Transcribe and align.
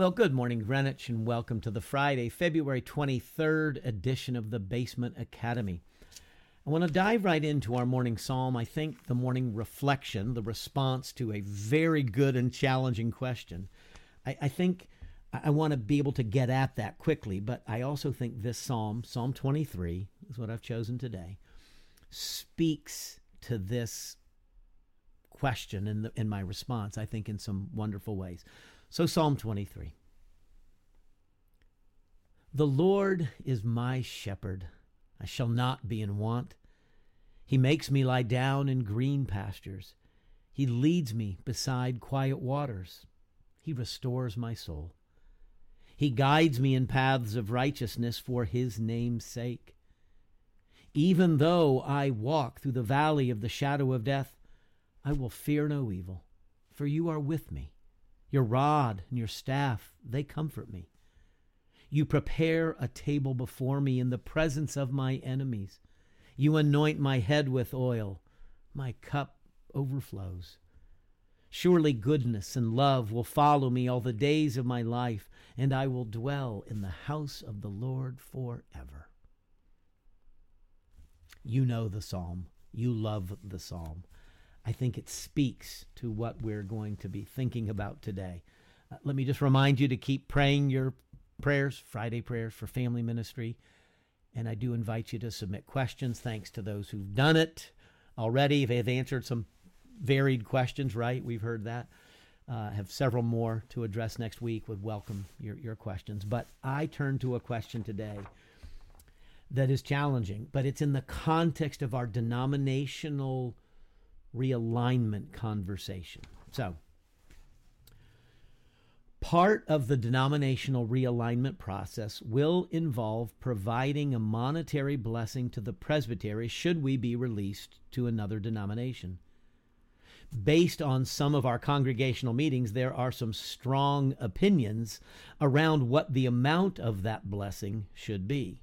Well, 0.00 0.10
good 0.10 0.32
morning, 0.32 0.60
Greenwich, 0.60 1.10
and 1.10 1.26
welcome 1.26 1.60
to 1.60 1.70
the 1.70 1.82
Friday, 1.82 2.30
February 2.30 2.80
23rd 2.80 3.84
edition 3.84 4.34
of 4.34 4.50
the 4.50 4.58
Basement 4.58 5.16
Academy. 5.18 5.82
I 6.66 6.70
want 6.70 6.86
to 6.86 6.90
dive 6.90 7.22
right 7.26 7.44
into 7.44 7.74
our 7.74 7.84
morning 7.84 8.16
psalm. 8.16 8.56
I 8.56 8.64
think 8.64 9.08
the 9.08 9.14
morning 9.14 9.54
reflection, 9.54 10.32
the 10.32 10.40
response 10.40 11.12
to 11.12 11.34
a 11.34 11.42
very 11.42 12.02
good 12.02 12.34
and 12.34 12.50
challenging 12.50 13.10
question. 13.10 13.68
I, 14.24 14.38
I 14.40 14.48
think 14.48 14.88
I 15.34 15.50
want 15.50 15.72
to 15.72 15.76
be 15.76 15.98
able 15.98 16.12
to 16.12 16.22
get 16.22 16.48
at 16.48 16.76
that 16.76 16.96
quickly, 16.96 17.38
but 17.38 17.62
I 17.68 17.82
also 17.82 18.10
think 18.10 18.40
this 18.40 18.56
psalm, 18.56 19.04
Psalm 19.04 19.34
23, 19.34 20.08
is 20.30 20.38
what 20.38 20.48
I've 20.48 20.62
chosen 20.62 20.96
today, 20.96 21.36
speaks 22.08 23.20
to 23.42 23.58
this 23.58 24.16
question 25.28 25.86
in, 25.86 26.02
the, 26.02 26.12
in 26.16 26.26
my 26.26 26.40
response, 26.40 26.96
I 26.96 27.04
think, 27.04 27.28
in 27.28 27.38
some 27.38 27.68
wonderful 27.74 28.16
ways. 28.16 28.46
So, 28.92 29.06
Psalm 29.06 29.36
23 29.36 29.94
The 32.52 32.66
Lord 32.66 33.28
is 33.44 33.62
my 33.62 34.02
shepherd, 34.02 34.66
I 35.20 35.26
shall 35.26 35.46
not 35.46 35.88
be 35.88 36.02
in 36.02 36.18
want. 36.18 36.56
He 37.46 37.56
makes 37.56 37.88
me 37.88 38.04
lie 38.04 38.24
down 38.24 38.68
in 38.68 38.82
green 38.82 39.26
pastures, 39.26 39.94
He 40.50 40.66
leads 40.66 41.14
me 41.14 41.38
beside 41.44 42.00
quiet 42.00 42.40
waters, 42.40 43.06
He 43.60 43.72
restores 43.72 44.36
my 44.36 44.54
soul. 44.54 44.92
He 45.96 46.10
guides 46.10 46.58
me 46.58 46.74
in 46.74 46.88
paths 46.88 47.36
of 47.36 47.52
righteousness 47.52 48.18
for 48.18 48.44
His 48.44 48.80
name's 48.80 49.24
sake. 49.24 49.76
Even 50.94 51.36
though 51.36 51.80
I 51.82 52.10
walk 52.10 52.60
through 52.60 52.72
the 52.72 52.82
valley 52.82 53.30
of 53.30 53.40
the 53.40 53.48
shadow 53.48 53.92
of 53.92 54.02
death, 54.02 54.34
I 55.04 55.12
will 55.12 55.30
fear 55.30 55.68
no 55.68 55.92
evil, 55.92 56.24
for 56.74 56.86
you 56.88 57.08
are 57.08 57.20
with 57.20 57.52
me. 57.52 57.70
Your 58.30 58.44
rod 58.44 59.02
and 59.10 59.18
your 59.18 59.28
staff, 59.28 59.94
they 60.08 60.22
comfort 60.22 60.72
me. 60.72 60.88
You 61.88 62.04
prepare 62.04 62.76
a 62.78 62.86
table 62.86 63.34
before 63.34 63.80
me 63.80 63.98
in 63.98 64.10
the 64.10 64.18
presence 64.18 64.76
of 64.76 64.92
my 64.92 65.16
enemies. 65.16 65.80
You 66.36 66.56
anoint 66.56 67.00
my 67.00 67.18
head 67.18 67.48
with 67.48 67.74
oil. 67.74 68.22
My 68.72 68.92
cup 69.02 69.40
overflows. 69.74 70.58
Surely 71.52 71.92
goodness 71.92 72.54
and 72.54 72.74
love 72.74 73.10
will 73.10 73.24
follow 73.24 73.70
me 73.70 73.88
all 73.88 74.00
the 74.00 74.12
days 74.12 74.56
of 74.56 74.64
my 74.64 74.82
life, 74.82 75.28
and 75.58 75.72
I 75.72 75.88
will 75.88 76.04
dwell 76.04 76.62
in 76.68 76.80
the 76.80 76.88
house 76.88 77.42
of 77.42 77.60
the 77.60 77.68
Lord 77.68 78.20
forever. 78.20 79.08
You 81.42 81.66
know 81.66 81.88
the 81.88 82.00
psalm. 82.00 82.46
You 82.72 82.92
love 82.92 83.36
the 83.42 83.58
psalm. 83.58 84.04
I 84.66 84.72
think 84.72 84.98
it 84.98 85.08
speaks 85.08 85.86
to 85.96 86.10
what 86.10 86.42
we're 86.42 86.62
going 86.62 86.96
to 86.98 87.08
be 87.08 87.24
thinking 87.24 87.68
about 87.68 88.02
today. 88.02 88.42
Uh, 88.92 88.96
let 89.04 89.16
me 89.16 89.24
just 89.24 89.40
remind 89.40 89.80
you 89.80 89.88
to 89.88 89.96
keep 89.96 90.28
praying 90.28 90.70
your 90.70 90.94
prayers, 91.40 91.82
Friday 91.86 92.20
prayers 92.20 92.54
for 92.54 92.66
family 92.66 93.02
ministry. 93.02 93.56
And 94.34 94.48
I 94.48 94.54
do 94.54 94.74
invite 94.74 95.12
you 95.12 95.18
to 95.20 95.30
submit 95.30 95.66
questions. 95.66 96.20
Thanks 96.20 96.50
to 96.52 96.62
those 96.62 96.90
who've 96.90 97.14
done 97.14 97.36
it 97.36 97.72
already. 98.18 98.64
They've 98.64 98.88
answered 98.88 99.24
some 99.24 99.46
varied 100.02 100.44
questions, 100.44 100.94
right? 100.94 101.24
We've 101.24 101.42
heard 101.42 101.64
that. 101.64 101.88
Uh, 102.48 102.70
have 102.70 102.90
several 102.90 103.22
more 103.22 103.64
to 103.68 103.84
address 103.84 104.18
next 104.18 104.42
week. 104.42 104.68
Would 104.68 104.82
welcome 104.82 105.26
your, 105.38 105.56
your 105.56 105.76
questions. 105.76 106.24
But 106.24 106.48
I 106.64 106.86
turn 106.86 107.18
to 107.20 107.36
a 107.36 107.40
question 107.40 107.84
today 107.84 108.18
that 109.52 109.70
is 109.70 109.82
challenging, 109.82 110.48
but 110.52 110.66
it's 110.66 110.82
in 110.82 110.92
the 110.92 111.02
context 111.02 111.80
of 111.82 111.94
our 111.94 112.06
denominational 112.06 113.54
realignment 114.34 115.32
conversation. 115.32 116.22
So, 116.52 116.76
part 119.20 119.64
of 119.68 119.86
the 119.86 119.96
denominational 119.96 120.86
realignment 120.86 121.58
process 121.58 122.22
will 122.22 122.68
involve 122.70 123.38
providing 123.38 124.14
a 124.14 124.18
monetary 124.18 124.96
blessing 124.96 125.50
to 125.50 125.60
the 125.60 125.72
presbytery 125.72 126.48
should 126.48 126.82
we 126.82 126.96
be 126.96 127.14
released 127.14 127.78
to 127.92 128.06
another 128.06 128.40
denomination. 128.40 129.18
Based 130.44 130.80
on 130.80 131.04
some 131.04 131.34
of 131.34 131.44
our 131.44 131.58
congregational 131.58 132.34
meetings, 132.34 132.72
there 132.72 132.94
are 132.94 133.10
some 133.10 133.32
strong 133.32 134.14
opinions 134.20 135.00
around 135.40 135.88
what 135.88 136.14
the 136.14 136.26
amount 136.26 136.78
of 136.78 137.02
that 137.02 137.28
blessing 137.28 137.86
should 137.94 138.28
be. 138.28 138.62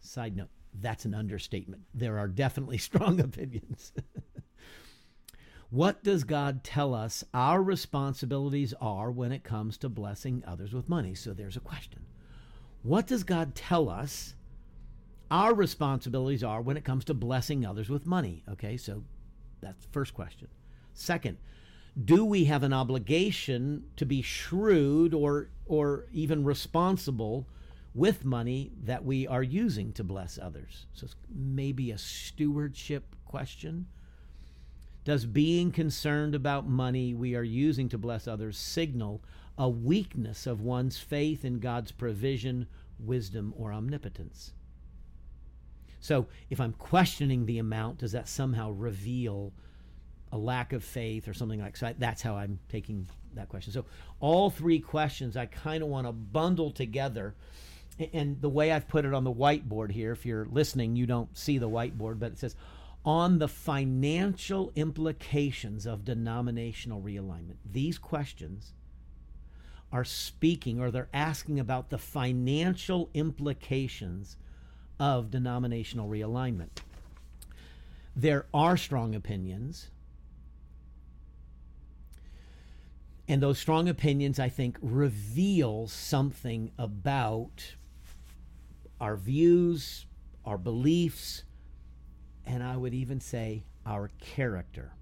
Side 0.00 0.36
note, 0.36 0.50
that's 0.74 1.06
an 1.06 1.14
understatement. 1.14 1.82
There 1.94 2.18
are 2.18 2.28
definitely 2.28 2.78
strong 2.78 3.18
opinions. 3.18 3.92
What 5.70 6.04
does 6.04 6.24
God 6.24 6.62
tell 6.62 6.94
us 6.94 7.24
our 7.34 7.62
responsibilities 7.62 8.72
are 8.80 9.10
when 9.10 9.32
it 9.32 9.42
comes 9.42 9.76
to 9.78 9.88
blessing 9.88 10.44
others 10.46 10.72
with 10.72 10.88
money? 10.88 11.14
So 11.14 11.32
there's 11.32 11.56
a 11.56 11.60
question. 11.60 12.06
What 12.82 13.08
does 13.08 13.24
God 13.24 13.54
tell 13.54 13.88
us 13.88 14.34
our 15.30 15.52
responsibilities 15.54 16.44
are 16.44 16.62
when 16.62 16.76
it 16.76 16.84
comes 16.84 17.04
to 17.06 17.14
blessing 17.14 17.66
others 17.66 17.88
with 17.88 18.06
money? 18.06 18.44
Okay, 18.48 18.76
so 18.76 19.02
that's 19.60 19.84
the 19.84 19.92
first 19.92 20.14
question. 20.14 20.46
Second, 20.94 21.38
do 22.04 22.24
we 22.24 22.44
have 22.44 22.62
an 22.62 22.72
obligation 22.72 23.84
to 23.96 24.06
be 24.06 24.22
shrewd 24.22 25.14
or 25.14 25.48
or 25.66 26.06
even 26.12 26.44
responsible 26.44 27.48
with 27.94 28.24
money 28.24 28.70
that 28.84 29.04
we 29.04 29.26
are 29.26 29.42
using 29.42 29.92
to 29.94 30.04
bless 30.04 30.38
others? 30.38 30.86
So 30.92 31.06
it's 31.06 31.16
maybe 31.34 31.90
a 31.90 31.98
stewardship 31.98 33.16
question. 33.24 33.86
Does 35.06 35.24
being 35.24 35.70
concerned 35.70 36.34
about 36.34 36.68
money 36.68 37.14
we 37.14 37.36
are 37.36 37.44
using 37.44 37.88
to 37.90 37.96
bless 37.96 38.26
others 38.26 38.58
signal 38.58 39.22
a 39.56 39.68
weakness 39.68 40.48
of 40.48 40.60
one's 40.60 40.98
faith 40.98 41.44
in 41.44 41.60
God's 41.60 41.92
provision, 41.92 42.66
wisdom, 42.98 43.54
or 43.56 43.72
omnipotence? 43.72 44.52
So, 46.00 46.26
if 46.50 46.60
I'm 46.60 46.72
questioning 46.72 47.46
the 47.46 47.60
amount, 47.60 47.98
does 47.98 48.10
that 48.12 48.28
somehow 48.28 48.72
reveal 48.72 49.52
a 50.32 50.38
lack 50.38 50.72
of 50.72 50.82
faith 50.82 51.28
or 51.28 51.34
something 51.34 51.60
like 51.60 51.76
so? 51.76 51.94
That's 51.96 52.20
how 52.20 52.34
I'm 52.34 52.58
taking 52.68 53.06
that 53.34 53.48
question. 53.48 53.72
So, 53.72 53.84
all 54.18 54.50
three 54.50 54.80
questions 54.80 55.36
I 55.36 55.46
kind 55.46 55.84
of 55.84 55.88
want 55.88 56.08
to 56.08 56.12
bundle 56.12 56.72
together. 56.72 57.36
And 58.12 58.40
the 58.42 58.50
way 58.50 58.72
I've 58.72 58.88
put 58.88 59.04
it 59.04 59.14
on 59.14 59.22
the 59.22 59.32
whiteboard 59.32 59.92
here, 59.92 60.10
if 60.10 60.26
you're 60.26 60.46
listening, 60.46 60.96
you 60.96 61.06
don't 61.06 61.38
see 61.38 61.58
the 61.58 61.70
whiteboard, 61.70 62.18
but 62.18 62.32
it 62.32 62.38
says 62.40 62.56
on 63.06 63.38
the 63.38 63.46
financial 63.46 64.72
implications 64.74 65.86
of 65.86 66.04
denominational 66.04 67.00
realignment. 67.00 67.54
These 67.64 67.98
questions 67.98 68.72
are 69.92 70.04
speaking 70.04 70.80
or 70.80 70.90
they're 70.90 71.08
asking 71.14 71.60
about 71.60 71.90
the 71.90 71.98
financial 71.98 73.08
implications 73.14 74.36
of 74.98 75.30
denominational 75.30 76.08
realignment. 76.08 76.80
There 78.16 78.46
are 78.52 78.76
strong 78.76 79.14
opinions. 79.14 79.90
And 83.28 83.40
those 83.40 83.58
strong 83.58 83.88
opinions, 83.88 84.40
I 84.40 84.48
think, 84.48 84.78
reveal 84.80 85.86
something 85.86 86.72
about 86.78 87.74
our 89.00 89.16
views, 89.16 90.06
our 90.44 90.58
beliefs, 90.58 91.42
and 92.46 92.62
I 92.62 92.76
would 92.76 92.94
even 92.94 93.20
say 93.20 93.64
our 93.84 94.10
character. 94.20 94.92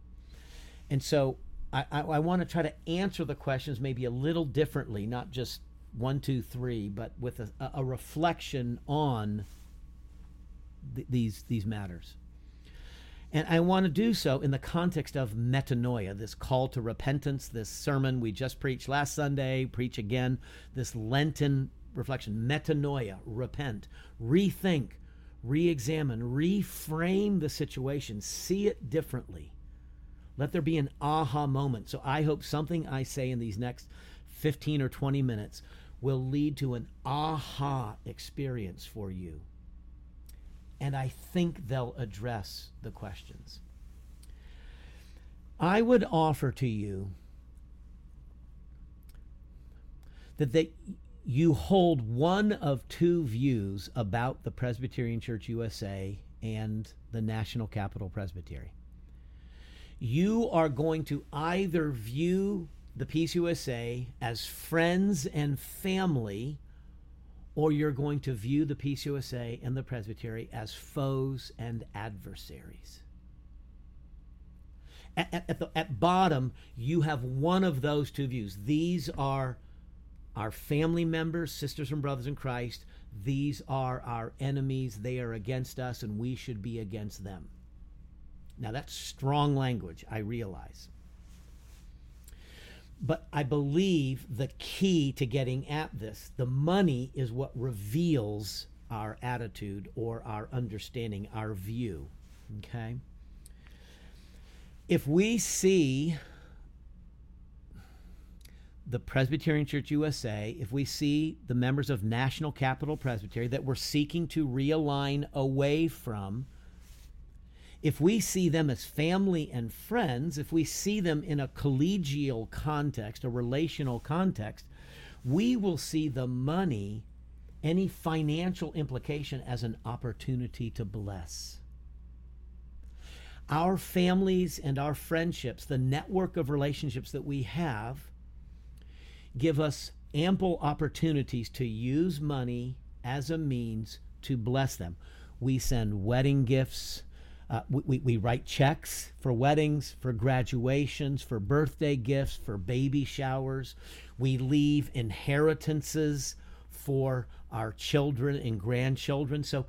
And 0.90 1.02
so 1.02 1.36
I, 1.72 1.84
I, 1.90 2.00
I 2.00 2.18
want 2.18 2.40
to 2.40 2.46
try 2.46 2.62
to 2.62 2.72
answer 2.88 3.24
the 3.24 3.34
questions 3.34 3.80
maybe 3.80 4.04
a 4.04 4.10
little 4.10 4.44
differently, 4.44 5.06
not 5.06 5.30
just 5.30 5.60
one, 5.96 6.20
two, 6.20 6.42
three, 6.42 6.88
but 6.88 7.12
with 7.18 7.40
a, 7.40 7.50
a 7.74 7.84
reflection 7.84 8.80
on 8.88 9.44
th- 10.94 11.06
these 11.08 11.44
these 11.48 11.64
matters. 11.64 12.16
And 13.32 13.48
I 13.48 13.58
want 13.60 13.84
to 13.84 13.90
do 13.90 14.14
so 14.14 14.40
in 14.40 14.52
the 14.52 14.60
context 14.60 15.16
of 15.16 15.32
metanoia, 15.34 16.16
this 16.16 16.36
call 16.36 16.68
to 16.68 16.80
repentance, 16.80 17.48
this 17.48 17.68
sermon 17.68 18.20
we 18.20 18.30
just 18.30 18.60
preached 18.60 18.88
last 18.88 19.12
Sunday, 19.12 19.64
preach 19.64 19.98
again, 19.98 20.38
this 20.76 20.94
Lenten 20.94 21.70
reflection, 21.94 22.46
metanoia, 22.48 23.18
repent, 23.24 23.88
rethink, 24.22 24.90
re 25.44 25.68
examine, 25.68 26.22
reframe 26.22 27.40
the 27.40 27.48
situation, 27.48 28.20
see 28.20 28.66
it 28.66 28.90
differently. 28.90 29.52
Let 30.36 30.52
there 30.52 30.62
be 30.62 30.78
an 30.78 30.90
aha 31.00 31.46
moment. 31.46 31.88
So 31.88 32.00
I 32.04 32.22
hope 32.22 32.42
something 32.42 32.88
I 32.88 33.02
say 33.02 33.30
in 33.30 33.38
these 33.38 33.58
next 33.58 33.88
15 34.26 34.82
or 34.82 34.88
20 34.88 35.22
minutes 35.22 35.62
will 36.00 36.24
lead 36.24 36.56
to 36.58 36.74
an 36.74 36.88
aha 37.04 37.96
experience 38.04 38.84
for 38.84 39.10
you. 39.10 39.40
And 40.80 40.96
I 40.96 41.08
think 41.08 41.68
they'll 41.68 41.94
address 41.96 42.70
the 42.82 42.90
questions. 42.90 43.60
I 45.60 45.82
would 45.82 46.04
offer 46.10 46.50
to 46.52 46.66
you 46.66 47.12
that 50.36 50.52
they, 50.52 50.70
you 51.24 51.54
hold 51.54 52.02
one 52.02 52.52
of 52.52 52.86
two 52.88 53.24
views 53.24 53.88
about 53.96 54.42
the 54.42 54.50
Presbyterian 54.50 55.20
Church 55.20 55.48
USA 55.48 56.18
and 56.42 56.92
the 57.12 57.22
National 57.22 57.66
Capital 57.66 58.10
Presbytery. 58.10 58.72
You 59.98 60.50
are 60.50 60.68
going 60.68 61.04
to 61.04 61.24
either 61.32 61.90
view 61.90 62.68
the 62.94 63.06
PCUSA 63.06 64.06
as 64.20 64.44
friends 64.44 65.24
and 65.24 65.58
family, 65.58 66.58
or 67.54 67.72
you're 67.72 67.90
going 67.90 68.20
to 68.20 68.34
view 68.34 68.66
the 68.66 68.74
PCUSA 68.74 69.64
and 69.64 69.74
the 69.74 69.82
Presbytery 69.82 70.50
as 70.52 70.74
foes 70.74 71.52
and 71.58 71.84
adversaries. 71.94 73.00
At, 75.16 75.32
at, 75.32 75.44
at, 75.48 75.58
the, 75.58 75.70
at 75.74 75.98
bottom, 75.98 76.52
you 76.76 77.00
have 77.00 77.24
one 77.24 77.64
of 77.64 77.80
those 77.80 78.10
two 78.10 78.26
views. 78.26 78.58
These 78.64 79.08
are 79.16 79.56
our 80.36 80.50
family 80.50 81.04
members, 81.04 81.52
sisters 81.52 81.92
and 81.92 82.02
brothers 82.02 82.26
in 82.26 82.34
Christ. 82.34 82.84
These 83.22 83.62
are 83.68 84.02
our 84.04 84.32
enemies. 84.40 84.98
They 85.00 85.20
are 85.20 85.34
against 85.34 85.78
us, 85.78 86.02
and 86.02 86.18
we 86.18 86.34
should 86.34 86.62
be 86.62 86.80
against 86.80 87.22
them. 87.22 87.48
Now, 88.58 88.72
that's 88.72 88.92
strong 88.92 89.56
language, 89.56 90.04
I 90.10 90.18
realize. 90.18 90.88
But 93.00 93.26
I 93.32 93.42
believe 93.42 94.26
the 94.34 94.48
key 94.58 95.12
to 95.12 95.26
getting 95.26 95.68
at 95.68 95.98
this, 95.98 96.32
the 96.36 96.46
money 96.46 97.10
is 97.14 97.32
what 97.32 97.50
reveals 97.54 98.66
our 98.90 99.18
attitude 99.22 99.88
or 99.94 100.22
our 100.24 100.48
understanding, 100.52 101.28
our 101.34 101.54
view. 101.54 102.08
Okay? 102.58 102.96
If 104.88 105.06
we 105.06 105.38
see 105.38 106.16
the 108.86 108.98
Presbyterian 108.98 109.66
Church 109.66 109.90
USA, 109.90 110.56
if 110.60 110.70
we 110.70 110.84
see 110.84 111.38
the 111.46 111.54
members 111.54 111.90
of 111.90 112.04
National 112.04 112.52
Capital 112.52 112.96
Presbytery 112.96 113.48
that 113.48 113.64
we're 113.64 113.74
seeking 113.74 114.26
to 114.28 114.46
realign 114.46 115.26
away 115.32 115.88
from 115.88 116.46
if 117.84 118.00
we 118.00 118.18
see 118.18 118.48
them 118.48 118.70
as 118.70 118.86
family 118.86 119.50
and 119.52 119.70
friends, 119.70 120.38
if 120.38 120.50
we 120.50 120.64
see 120.64 121.00
them 121.00 121.22
in 121.22 121.38
a 121.38 121.48
collegial 121.48 122.50
context, 122.50 123.24
a 123.24 123.28
relational 123.28 124.00
context, 124.00 124.64
we 125.22 125.54
will 125.54 125.76
see 125.76 126.08
the 126.08 126.26
money, 126.26 127.04
any 127.62 127.86
financial 127.86 128.72
implication, 128.72 129.42
as 129.42 129.62
an 129.62 129.76
opportunity 129.84 130.70
to 130.70 130.84
bless. 130.86 131.60
Our 133.50 133.76
families 133.76 134.58
and 134.58 134.78
our 134.78 134.94
friendships, 134.94 135.66
the 135.66 135.76
network 135.76 136.38
of 136.38 136.48
relationships 136.48 137.12
that 137.12 137.26
we 137.26 137.42
have, 137.42 138.10
give 139.36 139.60
us 139.60 139.92
ample 140.14 140.58
opportunities 140.62 141.48
to 141.50 141.66
use 141.66 142.20
money 142.20 142.76
as 143.02 143.30
a 143.30 143.38
means 143.38 143.98
to 144.22 144.36
bless 144.36 144.76
them. 144.76 144.96
We 145.40 145.58
send 145.58 146.04
wedding 146.04 146.44
gifts 146.44 147.02
uh, 147.50 147.60
we, 147.70 147.98
we 147.98 148.16
write 148.16 148.46
checks 148.46 149.12
for 149.20 149.32
weddings, 149.32 149.96
for 150.00 150.12
graduations, 150.12 151.22
for 151.22 151.38
birthday 151.38 151.94
gifts, 151.94 152.36
for 152.36 152.56
baby 152.56 153.04
showers. 153.04 153.74
We 154.18 154.38
leave 154.38 154.90
inheritances 154.94 156.36
for 156.70 157.26
our 157.52 157.72
children 157.72 158.36
and 158.36 158.58
grandchildren. 158.58 159.44
So, 159.44 159.66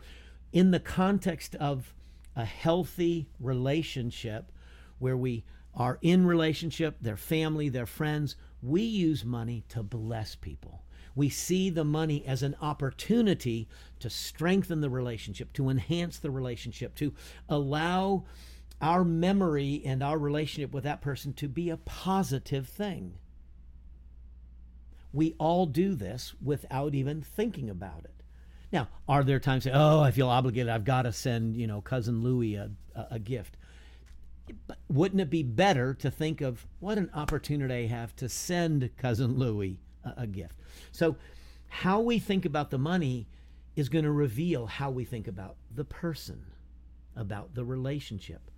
in 0.54 0.72
the 0.72 0.80
context 0.80 1.56
of 1.56 1.94
a 2.36 2.46
healthy 2.46 3.28
relationship 3.40 4.52
where 5.00 5.18
we 5.18 5.44
are 5.76 6.00
in 6.02 6.26
relationship, 6.26 6.96
their 7.02 7.18
family, 7.18 7.68
their 7.68 7.86
friends, 7.86 8.38
we 8.66 8.82
use 8.82 9.24
money 9.24 9.64
to 9.70 9.84
bless 9.84 10.36
people 10.36 10.86
we 11.16 11.30
see 11.30 11.70
the 11.70 11.86
money 11.86 12.26
as 12.28 12.44
an 12.44 12.56
opportunity 12.62 13.68
to 14.00 14.10
strengthen 14.10 14.82
the 14.82 14.90
relationship, 14.90 15.54
to 15.54 15.70
enhance 15.70 16.20
the 16.20 16.30
relationship, 16.30 16.94
to 16.96 17.14
allow 17.48 18.26
our 18.82 19.06
memory 19.06 19.82
and 19.86 20.04
our 20.04 20.18
relationship 20.18 20.74
with 20.74 20.84
that 20.84 21.02
person 21.02 21.34
to 21.34 21.48
be 21.48 21.70
a 21.70 21.78
positive 21.78 22.68
thing. 22.68 23.18
We 25.14 25.34
all 25.38 25.66
do 25.66 25.96
this 25.96 26.34
without 26.44 26.94
even 26.94 27.22
thinking 27.22 27.70
about 27.70 28.04
it. 28.04 28.12
Now, 28.74 28.90
are 29.08 29.24
there 29.24 29.40
times, 29.40 29.66
oh, 29.72 30.02
I 30.02 30.12
feel 30.12 30.28
obligated, 30.28 30.70
I've 30.70 30.84
got 30.84 31.04
to 31.04 31.14
send, 31.14 31.56
you 31.56 31.68
know, 31.68 31.80
cousin 31.80 32.22
Louie 32.22 32.56
a, 32.56 32.72
a, 32.94 33.08
a 33.12 33.20
gift? 33.20 33.56
Wouldn't 34.90 35.22
it 35.22 35.30
be 35.30 35.44
better 35.44 35.94
to 35.96 36.12
think 36.12 36.42
of 36.42 36.66
what 36.80 36.98
an 36.98 37.10
opportunity 37.14 37.74
I 37.74 37.88
have 37.88 38.16
to 38.18 38.30
send 38.30 38.90
cousin 38.98 39.38
Louie 39.38 39.80
a, 40.04 40.14
a 40.24 40.28
gift? 40.28 40.60
So, 40.92 41.16
how 41.68 42.00
we 42.00 42.20
think 42.20 42.46
about 42.46 42.70
the 42.70 42.78
money 42.78 43.28
is 43.76 43.90
going 43.90 44.06
to 44.06 44.12
reveal 44.12 44.66
how 44.68 44.90
we 44.90 45.04
think 45.04 45.28
about 45.28 45.58
the 45.74 45.84
person, 45.84 46.46
about 47.16 47.54
the 47.54 47.66
relationship. 47.66 48.52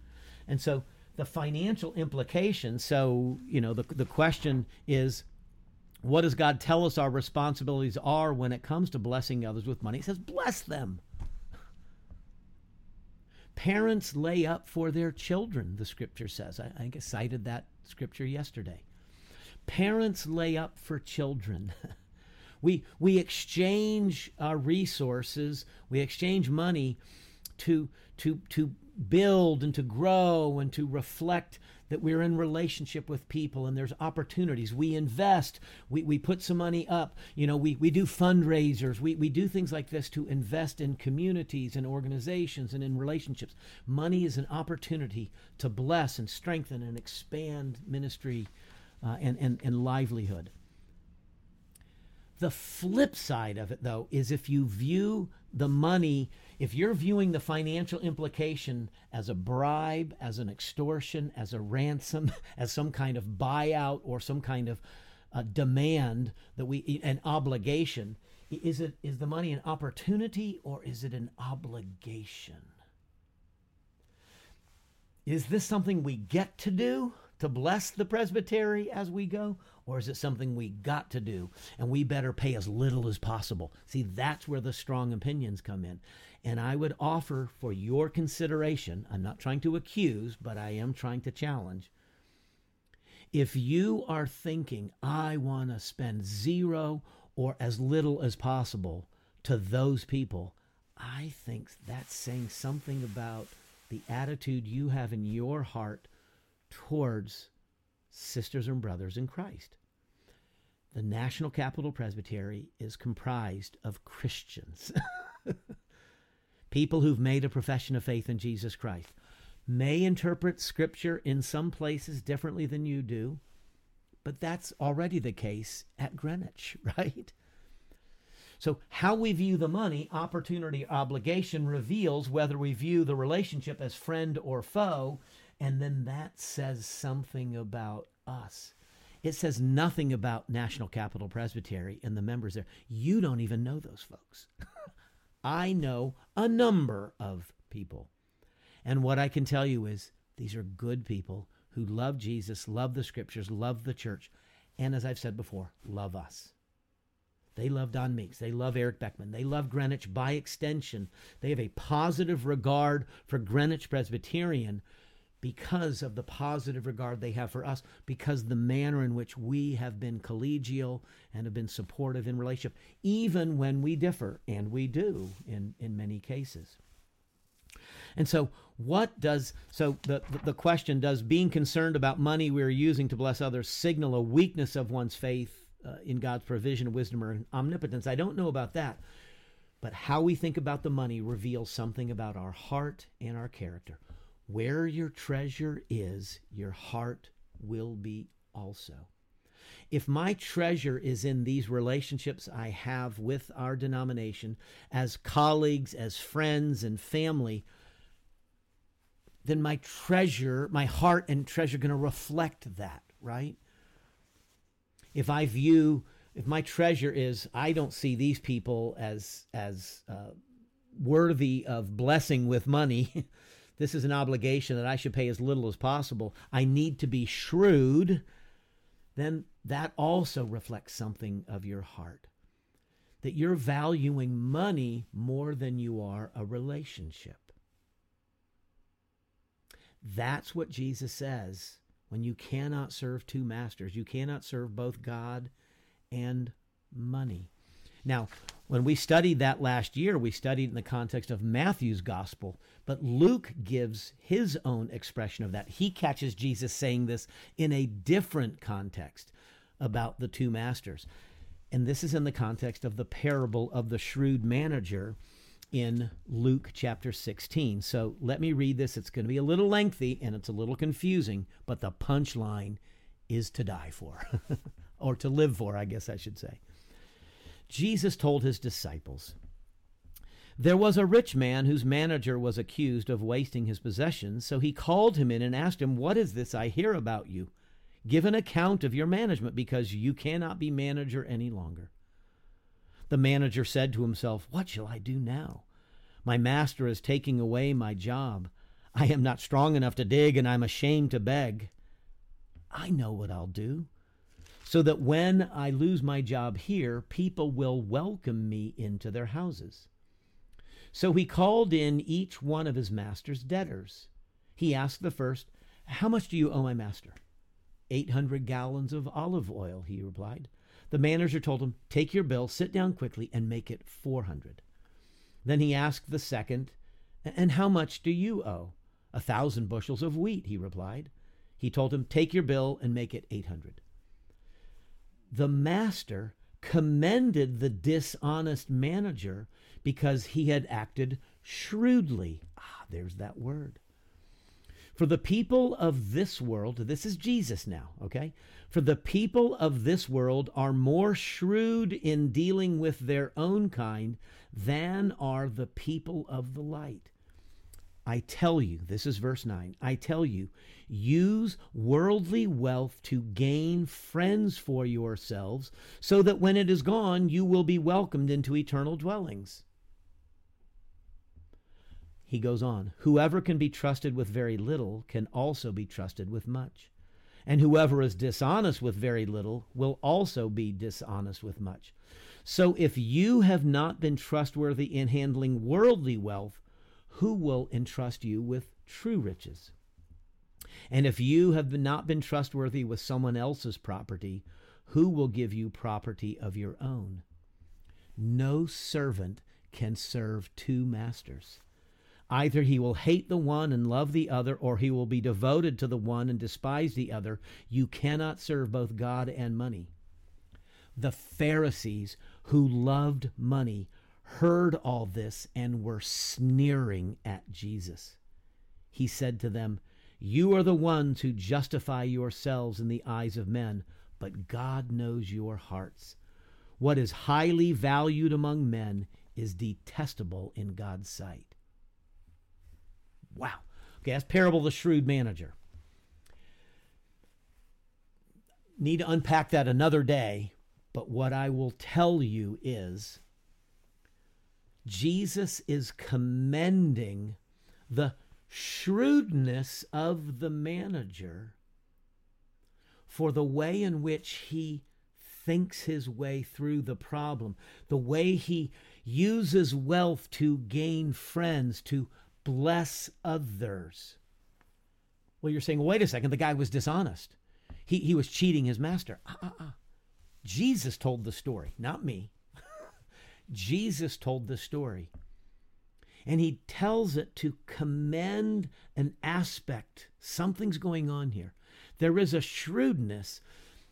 And 0.47 0.61
so, 0.61 0.83
the 1.15 1.25
financial 1.25 1.93
implications 1.95 2.83
so, 2.83 3.39
you 3.47 3.59
know, 3.59 3.73
the, 3.73 3.83
the 3.83 4.05
question 4.05 4.65
is 4.87 5.23
what 6.01 6.21
does 6.21 6.35
God 6.35 6.59
tell 6.59 6.85
us 6.85 6.97
our 6.97 7.09
responsibilities 7.09 7.97
are 8.03 8.33
when 8.33 8.51
it 8.51 8.61
comes 8.61 8.89
to 8.91 8.99
blessing 8.99 9.45
others 9.45 9.65
with 9.65 9.81
money? 9.83 9.97
He 9.97 10.03
says, 10.03 10.19
bless 10.19 10.61
them. 10.61 11.01
Parents 13.57 14.15
lay 14.15 14.45
up 14.45 14.69
for 14.69 14.91
their 14.91 15.11
children, 15.11 15.77
the 15.77 15.85
scripture 15.85 16.27
says. 16.27 16.59
I, 16.59 16.71
I 16.79 16.99
cited 16.99 17.43
that 17.45 17.65
scripture 17.85 18.25
yesterday. 18.25 18.83
Parents 19.65 20.27
lay 20.27 20.55
up 20.55 20.77
for 20.77 20.99
children. 20.99 21.73
We, 22.59 22.83
we 22.99 23.19
exchange 23.19 24.31
our 24.39 24.57
resources, 24.57 25.65
we 25.91 25.99
exchange 25.99 26.49
money 26.49 26.97
to, 27.59 27.87
to, 28.17 28.41
to 28.49 28.71
build 29.09 29.63
and 29.63 29.75
to 29.75 29.83
grow 29.83 30.57
and 30.59 30.73
to 30.73 30.87
reflect 30.87 31.59
that 31.89 32.01
we're 32.01 32.21
in 32.21 32.37
relationship 32.37 33.09
with 33.09 33.27
people 33.29 33.65
and 33.65 33.77
there's 33.77 33.93
opportunities. 33.99 34.73
We 34.73 34.95
invest, 34.95 35.59
we, 35.89 36.03
we 36.03 36.19
put 36.19 36.41
some 36.41 36.57
money 36.57 36.87
up, 36.87 37.15
you 37.35 37.47
know, 37.47 37.57
we, 37.57 37.75
we 37.75 37.89
do 37.89 38.05
fundraisers, 38.05 38.99
we, 38.99 39.15
we 39.15 39.29
do 39.29 39.47
things 39.47 39.71
like 39.71 39.89
this 39.89 40.09
to 40.09 40.27
invest 40.27 40.81
in 40.81 40.95
communities 40.95 41.75
and 41.75 41.85
organizations 41.85 42.73
and 42.73 42.83
in 42.83 42.97
relationships. 42.97 43.55
Money 43.85 44.25
is 44.25 44.37
an 44.37 44.47
opportunity 44.49 45.31
to 45.57 45.69
bless 45.69 46.19
and 46.19 46.29
strengthen 46.29 46.83
and 46.83 46.97
expand 46.97 47.79
ministry 47.87 48.47
uh, 49.05 49.17
and, 49.21 49.37
and, 49.39 49.59
and 49.63 49.83
livelihood. 49.83 50.49
The 52.39 52.51
flip 52.51 53.15
side 53.15 53.57
of 53.57 53.71
it, 53.71 53.81
though, 53.81 54.07
is 54.11 54.31
if 54.31 54.47
you 54.47 54.65
view 54.65 55.29
the 55.53 55.67
money, 55.67 56.29
if 56.59 56.73
you're 56.73 56.93
viewing 56.93 57.31
the 57.31 57.39
financial 57.39 57.99
implication 57.99 58.89
as 59.13 59.29
a 59.29 59.35
bribe, 59.35 60.15
as 60.19 60.39
an 60.39 60.49
extortion, 60.49 61.31
as 61.35 61.53
a 61.53 61.59
ransom, 61.59 62.31
as 62.57 62.71
some 62.71 62.91
kind 62.91 63.17
of 63.17 63.23
buyout 63.37 64.01
or 64.03 64.19
some 64.19 64.41
kind 64.41 64.69
of 64.69 64.81
uh, 65.33 65.43
demand 65.43 66.31
that 66.55 66.65
we, 66.65 66.99
an 67.03 67.21
obligation, 67.23 68.17
is 68.49 68.79
it 68.79 68.95
is 69.03 69.17
the 69.17 69.27
money 69.27 69.51
an 69.51 69.61
opportunity 69.65 70.59
or 70.63 70.81
is 70.83 71.03
it 71.03 71.13
an 71.13 71.29
obligation? 71.37 72.61
Is 75.25 75.47
this 75.47 75.65
something 75.65 76.01
we 76.01 76.15
get 76.15 76.57
to 76.59 76.71
do 76.71 77.13
to 77.39 77.49
bless 77.49 77.89
the 77.89 78.05
presbytery 78.05 78.89
as 78.89 79.11
we 79.11 79.25
go, 79.25 79.57
or 79.87 79.97
is 79.97 80.09
it 80.09 80.17
something 80.17 80.55
we 80.55 80.69
got 80.69 81.09
to 81.11 81.19
do 81.19 81.49
and 81.79 81.89
we 81.89 82.03
better 82.03 82.33
pay 82.33 82.53
as 82.55 82.67
little 82.67 83.07
as 83.07 83.17
possible? 83.17 83.71
See, 83.85 84.03
that's 84.03 84.47
where 84.47 84.61
the 84.61 84.73
strong 84.73 85.13
opinions 85.13 85.61
come 85.61 85.83
in. 85.83 86.01
And 86.43 86.59
I 86.59 86.75
would 86.75 86.93
offer 86.99 87.49
for 87.59 87.73
your 87.73 88.09
consideration, 88.09 89.07
I'm 89.11 89.23
not 89.23 89.39
trying 89.39 89.61
to 89.61 89.75
accuse, 89.75 90.37
but 90.39 90.57
I 90.57 90.71
am 90.71 90.93
trying 90.93 91.21
to 91.21 91.31
challenge. 91.31 91.89
If 93.33 93.55
you 93.55 94.03
are 94.07 94.27
thinking, 94.27 94.91
I 95.01 95.37
want 95.37 95.71
to 95.71 95.79
spend 95.79 96.25
zero 96.25 97.01
or 97.35 97.55
as 97.59 97.79
little 97.79 98.21
as 98.21 98.35
possible 98.35 99.07
to 99.43 99.57
those 99.57 100.05
people, 100.05 100.53
I 100.97 101.31
think 101.45 101.69
that's 101.85 102.13
saying 102.13 102.49
something 102.49 103.03
about 103.03 103.47
the 103.89 104.01
attitude 104.09 104.67
you 104.67 104.89
have 104.89 105.13
in 105.13 105.25
your 105.25 105.63
heart 105.63 106.07
towards 106.69 107.49
sisters 108.17 108.67
and 108.67 108.81
brothers 108.81 109.17
in 109.17 109.27
Christ. 109.27 109.75
The 110.93 111.03
National 111.03 111.49
Capital 111.49 111.91
Presbytery 111.91 112.69
is 112.79 112.95
comprised 112.95 113.77
of 113.83 114.03
Christians, 114.03 114.91
people 116.71 117.01
who've 117.01 117.19
made 117.19 117.45
a 117.45 117.49
profession 117.49 117.95
of 117.95 118.03
faith 118.03 118.29
in 118.29 118.39
Jesus 118.39 118.75
Christ. 118.75 119.13
May 119.67 120.03
interpret 120.03 120.59
Scripture 120.59 121.21
in 121.23 121.41
some 121.41 121.69
places 121.69 122.21
differently 122.21 122.65
than 122.65 122.85
you 122.85 123.01
do, 123.01 123.39
but 124.23 124.39
that's 124.39 124.73
already 124.79 125.19
the 125.19 125.33
case 125.33 125.85
at 125.99 126.15
Greenwich, 126.15 126.77
right? 126.97 127.31
So, 128.59 128.79
how 128.89 129.13
we 129.13 129.33
view 129.33 129.57
the 129.57 129.67
money, 129.67 130.09
opportunity, 130.11 130.87
obligation 130.87 131.67
reveals 131.67 132.27
whether 132.27 132.57
we 132.57 132.73
view 132.73 133.03
the 133.03 133.15
relationship 133.15 133.79
as 133.79 133.93
friend 133.93 134.39
or 134.41 134.63
foe, 134.63 135.19
and 135.59 135.81
then 135.81 136.05
that 136.05 136.39
says 136.39 136.85
something 136.85 137.55
about 137.55 138.07
us. 138.25 138.73
It 139.23 139.33
says 139.33 139.59
nothing 139.59 140.13
about 140.13 140.49
National 140.49 140.87
Capital 140.87 141.27
Presbytery 141.27 141.99
and 142.03 142.15
the 142.15 142.21
members 142.21 142.53
there. 142.53 142.65
You 142.87 143.19
don't 143.19 143.41
even 143.41 143.63
know 143.63 143.79
those 143.79 144.05
folks. 144.07 144.47
I 145.43 145.73
know 145.73 146.15
a 146.35 146.47
number 146.47 147.13
of 147.19 147.51
people. 147.69 148.09
And 148.85 149.03
what 149.03 149.19
I 149.19 149.27
can 149.27 149.43
tell 149.43 149.65
you 149.65 149.85
is 149.85 150.11
these 150.37 150.55
are 150.55 150.63
good 150.63 151.05
people 151.05 151.49
who 151.71 151.85
love 151.85 152.17
Jesus, 152.17 152.67
love 152.67 152.93
the 152.93 153.03
scriptures, 153.03 153.51
love 153.51 153.83
the 153.83 153.93
church, 153.93 154.31
and 154.77 154.95
as 154.95 155.03
I've 155.03 155.19
said 155.19 155.35
before, 155.35 155.73
love 155.83 156.15
us. 156.15 156.53
They 157.55 157.69
love 157.69 157.91
Don 157.91 158.13
Meeks. 158.13 158.37
They 158.37 158.51
love 158.51 158.77
Eric 158.77 158.99
Beckman. 158.99 159.31
They 159.31 159.43
love 159.43 159.69
Greenwich 159.69 160.13
by 160.13 160.33
extension. 160.33 161.09
They 161.41 161.49
have 161.49 161.59
a 161.59 161.69
positive 161.69 162.45
regard 162.45 163.07
for 163.25 163.39
Greenwich 163.39 163.89
Presbyterian 163.89 164.83
because 165.41 166.01
of 166.01 166.15
the 166.15 166.23
positive 166.23 166.87
regard 166.87 167.21
they 167.21 167.31
have 167.31 167.51
for 167.51 167.65
us, 167.65 167.83
because 168.05 168.45
the 168.45 168.55
manner 168.55 169.03
in 169.03 169.15
which 169.15 169.37
we 169.37 169.75
have 169.75 169.99
been 169.99 170.19
collegial 170.19 171.01
and 171.33 171.45
have 171.45 171.53
been 171.53 171.67
supportive 171.67 172.27
in 172.27 172.37
relationship, 172.37 172.77
even 173.03 173.57
when 173.57 173.81
we 173.81 173.95
differ, 173.95 174.39
and 174.47 174.71
we 174.71 174.87
do 174.87 175.29
in, 175.47 175.75
in 175.79 175.95
many 175.95 176.19
cases. 176.19 176.77
And 178.15 178.27
so, 178.27 178.49
what 178.77 179.19
does 179.19 179.53
so 179.71 179.97
the, 180.03 180.21
the 180.43 180.53
question 180.53 180.99
does 180.99 181.21
being 181.21 181.49
concerned 181.49 181.95
about 181.95 182.19
money 182.19 182.49
we 182.51 182.63
are 182.63 182.69
using 182.69 183.07
to 183.09 183.15
bless 183.15 183.41
others 183.41 183.69
signal 183.69 184.15
a 184.15 184.21
weakness 184.21 184.75
of 184.75 184.91
one's 184.91 185.15
faith 185.15 185.65
uh, 185.85 185.95
in 186.05 186.19
God's 186.19 186.43
provision, 186.43 186.93
wisdom, 186.93 187.23
or 187.23 187.39
omnipotence. 187.53 188.07
I 188.07 188.15
don't 188.15 188.35
know 188.35 188.47
about 188.47 188.73
that. 188.73 188.97
But 189.81 189.93
how 189.93 190.21
we 190.21 190.33
think 190.33 190.57
about 190.57 190.81
the 190.81 190.89
money 190.89 191.21
reveals 191.21 191.69
something 191.69 192.09
about 192.09 192.35
our 192.35 192.51
heart 192.51 193.05
and 193.21 193.37
our 193.37 193.47
character. 193.47 193.99
Where 194.47 194.87
your 194.87 195.09
treasure 195.09 195.83
is, 195.89 196.39
your 196.51 196.71
heart 196.71 197.29
will 197.61 197.95
be 197.95 198.29
also. 198.55 198.93
If 199.91 200.07
my 200.07 200.33
treasure 200.33 200.97
is 200.97 201.23
in 201.23 201.43
these 201.43 201.69
relationships 201.69 202.49
I 202.53 202.69
have 202.69 203.19
with 203.19 203.51
our 203.55 203.75
denomination 203.75 204.57
as 204.91 205.17
colleagues, 205.17 205.93
as 205.93 206.17
friends, 206.17 206.83
and 206.83 206.99
family, 206.99 207.65
then 209.45 209.61
my 209.61 209.77
treasure, 209.77 210.67
my 210.71 210.85
heart 210.85 211.25
and 211.29 211.45
treasure, 211.45 211.75
are 211.75 211.79
going 211.79 211.89
to 211.89 211.95
reflect 211.95 212.75
that, 212.77 213.03
right? 213.21 213.57
if 215.17 215.31
I 215.31 215.47
view 215.47 216.03
if 216.35 216.45
my 216.45 216.61
treasure 216.61 217.11
is 217.11 217.49
I 217.51 217.71
don't 217.71 217.91
see 217.91 218.15
these 218.15 218.39
people 218.39 218.95
as 218.99 219.47
as 219.51 220.03
uh, 220.07 220.29
worthy 220.99 221.65
of 221.67 221.97
blessing 221.97 222.47
with 222.47 222.67
money. 222.67 223.25
this 223.77 223.93
is 223.93 224.03
an 224.03 224.11
obligation 224.11 224.75
that 224.75 224.87
I 224.87 224.95
should 224.95 225.13
pay 225.13 225.27
as 225.27 225.39
little 225.39 225.67
as 225.67 225.75
possible. 225.75 226.35
I 226.51 226.65
need 226.65 226.99
to 226.99 227.07
be 227.07 227.25
shrewd. 227.25 228.23
Then 229.15 229.45
that 229.65 229.93
also 229.97 230.45
reflects 230.45 230.93
something 230.93 231.45
of 231.47 231.65
your 231.65 231.81
heart. 231.81 232.27
That 233.21 233.33
you're 233.33 233.55
valuing 233.55 234.35
money 234.35 235.07
more 235.13 235.55
than 235.55 235.77
you 235.77 236.01
are 236.01 236.31
a 236.35 236.45
relationship. 236.45 237.37
That's 240.03 240.55
what 240.55 240.69
Jesus 240.69 241.11
says 241.11 241.77
when 242.09 242.23
you 242.23 242.33
cannot 242.33 242.93
serve 242.93 243.25
two 243.25 243.43
masters. 243.43 243.95
You 243.95 244.05
cannot 244.05 244.43
serve 244.43 244.75
both 244.75 245.01
God 245.01 245.49
and 246.11 246.51
money. 246.95 247.49
Now, 248.05 248.29
when 248.67 248.83
we 248.83 248.95
studied 248.95 249.39
that 249.39 249.61
last 249.61 249.95
year, 249.95 250.17
we 250.17 250.31
studied 250.31 250.69
in 250.69 250.75
the 250.75 250.81
context 250.81 251.31
of 251.31 251.41
Matthew's 251.41 252.01
gospel, 252.01 252.59
but 252.85 253.03
Luke 253.03 253.53
gives 253.63 254.13
his 254.17 254.57
own 254.65 254.89
expression 254.91 255.45
of 255.45 255.53
that. 255.53 255.69
He 255.69 255.89
catches 255.89 256.35
Jesus 256.35 256.73
saying 256.73 257.05
this 257.05 257.27
in 257.57 257.71
a 257.71 257.85
different 257.85 258.59
context 258.59 259.31
about 259.79 260.19
the 260.19 260.27
two 260.27 260.49
masters. 260.49 261.07
And 261.71 261.85
this 261.85 262.03
is 262.03 262.13
in 262.13 262.23
the 262.23 262.31
context 262.31 262.83
of 262.83 262.97
the 262.97 263.05
parable 263.05 263.71
of 263.71 263.89
the 263.89 263.97
shrewd 263.97 264.43
manager 264.43 265.15
in 265.71 266.09
Luke 266.27 266.71
chapter 266.73 267.11
16. 267.11 267.81
So 267.81 268.15
let 268.21 268.39
me 268.39 268.53
read 268.53 268.77
this. 268.77 268.97
It's 268.97 269.09
going 269.09 269.25
to 269.25 269.29
be 269.29 269.37
a 269.37 269.43
little 269.43 269.67
lengthy 269.67 270.19
and 270.21 270.35
it's 270.35 270.49
a 270.49 270.53
little 270.53 270.75
confusing, 270.75 271.45
but 271.65 271.81
the 271.81 271.91
punchline 271.91 272.77
is 273.29 273.49
to 273.51 273.63
die 273.63 273.91
for, 273.91 274.25
or 274.99 275.15
to 275.17 275.29
live 275.29 275.57
for, 275.57 275.75
I 275.75 275.85
guess 275.85 276.07
I 276.09 276.15
should 276.15 276.39
say. 276.39 276.59
Jesus 277.67 278.15
told 278.15 278.43
his 278.43 278.59
disciples, 278.59 279.35
There 280.57 280.77
was 280.77 280.97
a 280.97 281.05
rich 281.05 281.35
man 281.35 281.65
whose 281.65 281.83
manager 281.83 282.39
was 282.39 282.57
accused 282.57 283.09
of 283.09 283.21
wasting 283.21 283.65
his 283.65 283.79
possessions, 283.79 284.45
so 284.45 284.59
he 284.59 284.71
called 284.71 285.17
him 285.17 285.31
in 285.31 285.41
and 285.41 285.55
asked 285.55 285.81
him, 285.81 285.97
What 285.97 286.17
is 286.17 286.33
this 286.33 286.55
I 286.55 286.69
hear 286.69 286.93
about 286.93 287.27
you? 287.27 287.49
Give 288.07 288.25
an 288.25 288.35
account 288.35 288.83
of 288.83 288.93
your 288.93 289.07
management, 289.07 289.55
because 289.55 289.93
you 289.93 290.13
cannot 290.13 290.59
be 290.59 290.71
manager 290.71 291.25
any 291.25 291.49
longer. 291.49 291.91
The 293.09 293.17
manager 293.17 293.65
said 293.65 293.93
to 293.93 294.01
himself, 294.01 294.47
What 294.49 294.69
shall 294.69 294.87
I 294.87 294.97
do 294.97 295.19
now? 295.19 295.63
My 296.23 296.37
master 296.37 296.87
is 296.87 297.01
taking 297.01 297.39
away 297.39 297.73
my 297.73 297.93
job. 297.93 298.49
I 298.93 299.05
am 299.05 299.23
not 299.23 299.39
strong 299.39 299.75
enough 299.75 299.95
to 299.95 300.05
dig, 300.05 300.37
and 300.37 300.47
I'm 300.47 300.63
ashamed 300.63 301.11
to 301.11 301.19
beg. 301.19 301.69
I 302.71 302.89
know 302.89 303.11
what 303.11 303.31
I'll 303.31 303.47
do. 303.47 303.85
So 304.69 304.81
that 304.81 304.99
when 304.99 305.49
I 305.53 305.69
lose 305.69 306.03
my 306.03 306.19
job 306.19 306.57
here, 306.57 306.99
people 306.99 307.51
will 307.51 307.81
welcome 307.81 308.49
me 308.49 308.73
into 308.75 309.09
their 309.09 309.27
houses. 309.27 309.87
So 310.91 311.13
he 311.13 311.25
called 311.25 311.71
in 311.71 312.01
each 312.01 312.41
one 312.41 312.67
of 312.67 312.75
his 312.75 312.91
master's 312.91 313.43
debtors. 313.43 314.09
He 314.55 314.75
asked 314.75 315.01
the 315.01 315.09
first, 315.09 315.51
How 315.85 316.09
much 316.09 316.27
do 316.27 316.35
you 316.35 316.51
owe 316.51 316.63
my 316.63 316.73
master? 316.73 317.13
Eight 317.89 318.09
hundred 318.09 318.45
gallons 318.45 318.91
of 318.91 319.07
olive 319.07 319.49
oil, 319.49 319.85
he 319.87 320.01
replied. 320.01 320.49
The 320.89 320.97
manager 320.97 321.39
told 321.39 321.61
him, 321.61 321.75
Take 321.89 322.13
your 322.13 322.25
bill, 322.25 322.49
sit 322.49 322.73
down 322.73 322.91
quickly, 322.91 323.29
and 323.31 323.47
make 323.47 323.71
it 323.71 323.87
400. 323.87 324.61
Then 325.45 325.61
he 325.61 325.73
asked 325.73 326.11
the 326.11 326.19
second, 326.19 326.73
And 327.23 327.53
how 327.53 327.69
much 327.69 328.03
do 328.03 328.11
you 328.11 328.43
owe? 328.43 328.73
A 329.13 329.21
thousand 329.21 329.69
bushels 329.69 330.03
of 330.03 330.17
wheat, 330.17 330.47
he 330.47 330.57
replied. 330.57 331.09
He 331.57 331.69
told 331.69 331.93
him, 331.93 332.03
Take 332.03 332.33
your 332.33 332.43
bill 332.43 332.79
and 332.81 332.93
make 332.93 333.13
it 333.13 333.27
800. 333.31 333.79
The 335.31 335.47
master 335.47 336.33
commended 336.61 337.59
the 337.59 337.69
dishonest 337.69 338.69
manager 338.69 339.47
because 339.83 340.27
he 340.27 340.49
had 340.49 340.67
acted 340.69 341.17
shrewdly. 341.43 342.41
Ah, 342.57 342.85
there's 342.89 343.15
that 343.15 343.37
word. 343.37 343.79
For 344.95 345.05
the 345.05 345.17
people 345.17 345.75
of 345.75 346.13
this 346.13 346.41
world, 346.41 346.77
this 346.77 347.05
is 347.05 347.17
Jesus 347.17 347.67
now, 347.67 347.91
okay? 348.01 348.33
For 348.69 348.81
the 348.81 348.95
people 348.95 349.55
of 349.55 349.83
this 349.83 350.09
world 350.09 350.49
are 350.55 350.73
more 350.73 351.13
shrewd 351.13 351.93
in 351.93 352.29
dealing 352.29 352.79
with 352.79 352.99
their 352.99 353.31
own 353.37 353.69
kind 353.69 354.17
than 354.51 355.13
are 355.19 355.47
the 355.49 355.67
people 355.67 356.25
of 356.27 356.55
the 356.55 356.61
light. 356.61 357.09
I 358.07 358.23
tell 358.25 358.61
you, 358.61 358.79
this 358.87 359.05
is 359.05 359.17
verse 359.17 359.45
9, 359.45 359.75
I 359.81 359.95
tell 359.95 360.25
you, 360.25 360.47
use 360.87 361.57
worldly 361.73 362.47
wealth 362.47 363.01
to 363.03 363.21
gain 363.21 363.85
friends 363.85 364.57
for 364.57 364.85
yourselves, 364.85 365.71
so 365.99 366.21
that 366.21 366.39
when 366.39 366.55
it 366.55 366.69
is 366.69 366.81
gone, 366.81 367.27
you 367.27 367.43
will 367.43 367.65
be 367.65 367.77
welcomed 367.77 368.29
into 368.29 368.55
eternal 368.55 368.95
dwellings. 368.95 369.63
He 372.25 372.39
goes 372.39 372.63
on, 372.63 372.93
whoever 372.99 373.41
can 373.41 373.57
be 373.57 373.67
trusted 373.67 374.15
with 374.15 374.29
very 374.29 374.55
little 374.55 375.03
can 375.09 375.27
also 375.33 375.73
be 375.73 375.85
trusted 375.85 376.29
with 376.29 376.47
much. 376.47 376.89
And 377.45 377.59
whoever 377.59 378.01
is 378.01 378.15
dishonest 378.15 378.81
with 378.81 378.95
very 378.95 379.25
little 379.25 379.65
will 379.75 379.99
also 380.01 380.47
be 380.47 380.71
dishonest 380.71 381.43
with 381.43 381.59
much. 381.59 381.93
So 382.45 382.73
if 382.77 382.97
you 382.97 383.41
have 383.41 383.65
not 383.65 383.99
been 383.99 384.15
trustworthy 384.15 384.85
in 384.85 385.09
handling 385.09 385.65
worldly 385.65 386.17
wealth, 386.17 386.61
who 387.17 387.33
will 387.33 387.67
entrust 387.71 388.23
you 388.23 388.43
with 388.43 388.69
true 388.85 389.19
riches? 389.19 389.71
And 390.91 391.07
if 391.07 391.19
you 391.19 391.53
have 391.53 391.73
not 391.73 392.05
been 392.05 392.21
trustworthy 392.21 392.83
with 392.83 392.99
someone 392.99 393.35
else's 393.35 393.77
property, 393.77 394.43
who 394.91 395.09
will 395.09 395.27
give 395.27 395.51
you 395.51 395.71
property 395.71 396.37
of 396.39 396.55
your 396.55 396.75
own? 396.79 397.23
No 398.15 398.67
servant 398.67 399.41
can 399.71 399.95
serve 399.95 400.55
two 400.55 400.85
masters. 400.85 401.59
Either 402.29 402.61
he 402.61 402.77
will 402.77 402.93
hate 402.93 403.29
the 403.29 403.37
one 403.37 403.71
and 403.71 403.89
love 403.89 404.11
the 404.11 404.29
other, 404.29 404.55
or 404.55 404.77
he 404.77 404.91
will 404.91 405.07
be 405.07 405.21
devoted 405.21 405.79
to 405.79 405.87
the 405.87 405.97
one 405.97 406.29
and 406.29 406.37
despise 406.37 406.93
the 406.93 407.11
other. 407.11 407.39
You 407.67 407.87
cannot 407.87 408.39
serve 408.39 408.71
both 408.71 408.95
God 408.95 409.27
and 409.27 409.57
money. 409.57 409.87
The 410.95 411.11
Pharisees, 411.11 412.15
who 412.43 412.67
loved 412.67 413.31
money, 413.37 413.89
heard 414.27 414.75
all 414.75 415.05
this 415.05 415.47
and 415.55 415.83
were 415.83 416.01
sneering 416.01 417.17
at 417.23 417.49
Jesus. 417.49 418.17
He 418.91 419.07
said 419.07 419.39
to 419.39 419.49
them, 419.49 419.79
You 420.19 420.53
are 420.53 420.63
the 420.63 420.73
ones 420.75 421.21
who 421.21 421.31
justify 421.31 422.03
yourselves 422.03 422.79
in 422.79 422.89
the 422.89 423.01
eyes 423.05 423.37
of 423.37 423.47
men, 423.47 423.83
but 424.19 424.47
God 424.47 424.91
knows 424.91 425.31
your 425.31 425.55
hearts. 425.55 426.17
What 426.77 426.97
is 426.97 427.11
highly 427.11 427.71
valued 427.71 428.33
among 428.33 428.69
men 428.69 429.07
is 429.35 429.53
detestable 429.53 430.51
in 430.55 430.73
God's 430.73 431.09
sight. 431.09 431.55
Wow. 433.33 433.59
Okay, 434.01 434.11
that's 434.11 434.25
parable 434.25 434.59
of 434.59 434.65
the 434.65 434.71
shrewd 434.71 435.07
manager. 435.07 435.53
Need 438.77 438.97
to 438.97 439.09
unpack 439.09 439.49
that 439.51 439.67
another 439.67 440.03
day, 440.03 440.53
but 440.91 441.09
what 441.09 441.33
I 441.33 441.49
will 441.49 441.71
tell 441.71 442.21
you 442.21 442.59
is 442.61 443.19
Jesus 444.87 445.61
is 445.67 445.91
commending 445.91 447.35
the 447.89 448.15
shrewdness 448.47 449.83
of 449.91 450.39
the 450.39 450.49
manager 450.49 451.53
for 453.05 453.33
the 453.33 453.43
way 453.43 453.83
in 453.83 454.01
which 454.01 454.29
he 454.49 454.83
thinks 455.45 455.81
his 455.83 456.09
way 456.09 456.41
through 456.41 456.81
the 456.81 456.95
problem, 456.95 457.55
the 457.89 457.97
way 457.97 458.35
he 458.35 458.71
uses 459.03 459.75
wealth 459.75 460.29
to 460.31 460.57
gain 460.59 461.11
friends, 461.11 461.81
to 461.81 462.07
bless 462.45 463.09
others. 463.25 464.17
Well, 465.41 465.51
you're 465.51 465.61
saying, 465.61 465.83
wait 465.83 466.01
a 466.01 466.07
second, 466.07 466.31
the 466.31 466.37
guy 466.37 466.53
was 466.53 466.69
dishonest. 466.69 467.35
He, 467.85 467.99
he 467.99 468.15
was 468.15 468.29
cheating 468.29 468.65
his 468.65 468.79
master. 468.79 469.19
Uh, 469.25 469.47
uh, 469.47 469.49
uh. 469.59 469.71
Jesus 470.45 470.97
told 470.97 471.25
the 471.25 471.31
story, 471.33 471.73
not 471.77 472.05
me. 472.05 472.31
Jesus 473.51 474.17
told 474.17 474.47
the 474.47 474.57
story. 474.57 475.09
And 476.25 476.41
he 476.41 476.59
tells 476.67 477.15
it 477.15 477.35
to 477.37 477.55
commend 477.65 478.69
an 478.95 479.13
aspect. 479.23 480.07
Something's 480.19 480.77
going 480.77 481.09
on 481.09 481.31
here. 481.31 481.53
There 481.99 482.19
is 482.19 482.33
a 482.33 482.41
shrewdness, 482.41 483.41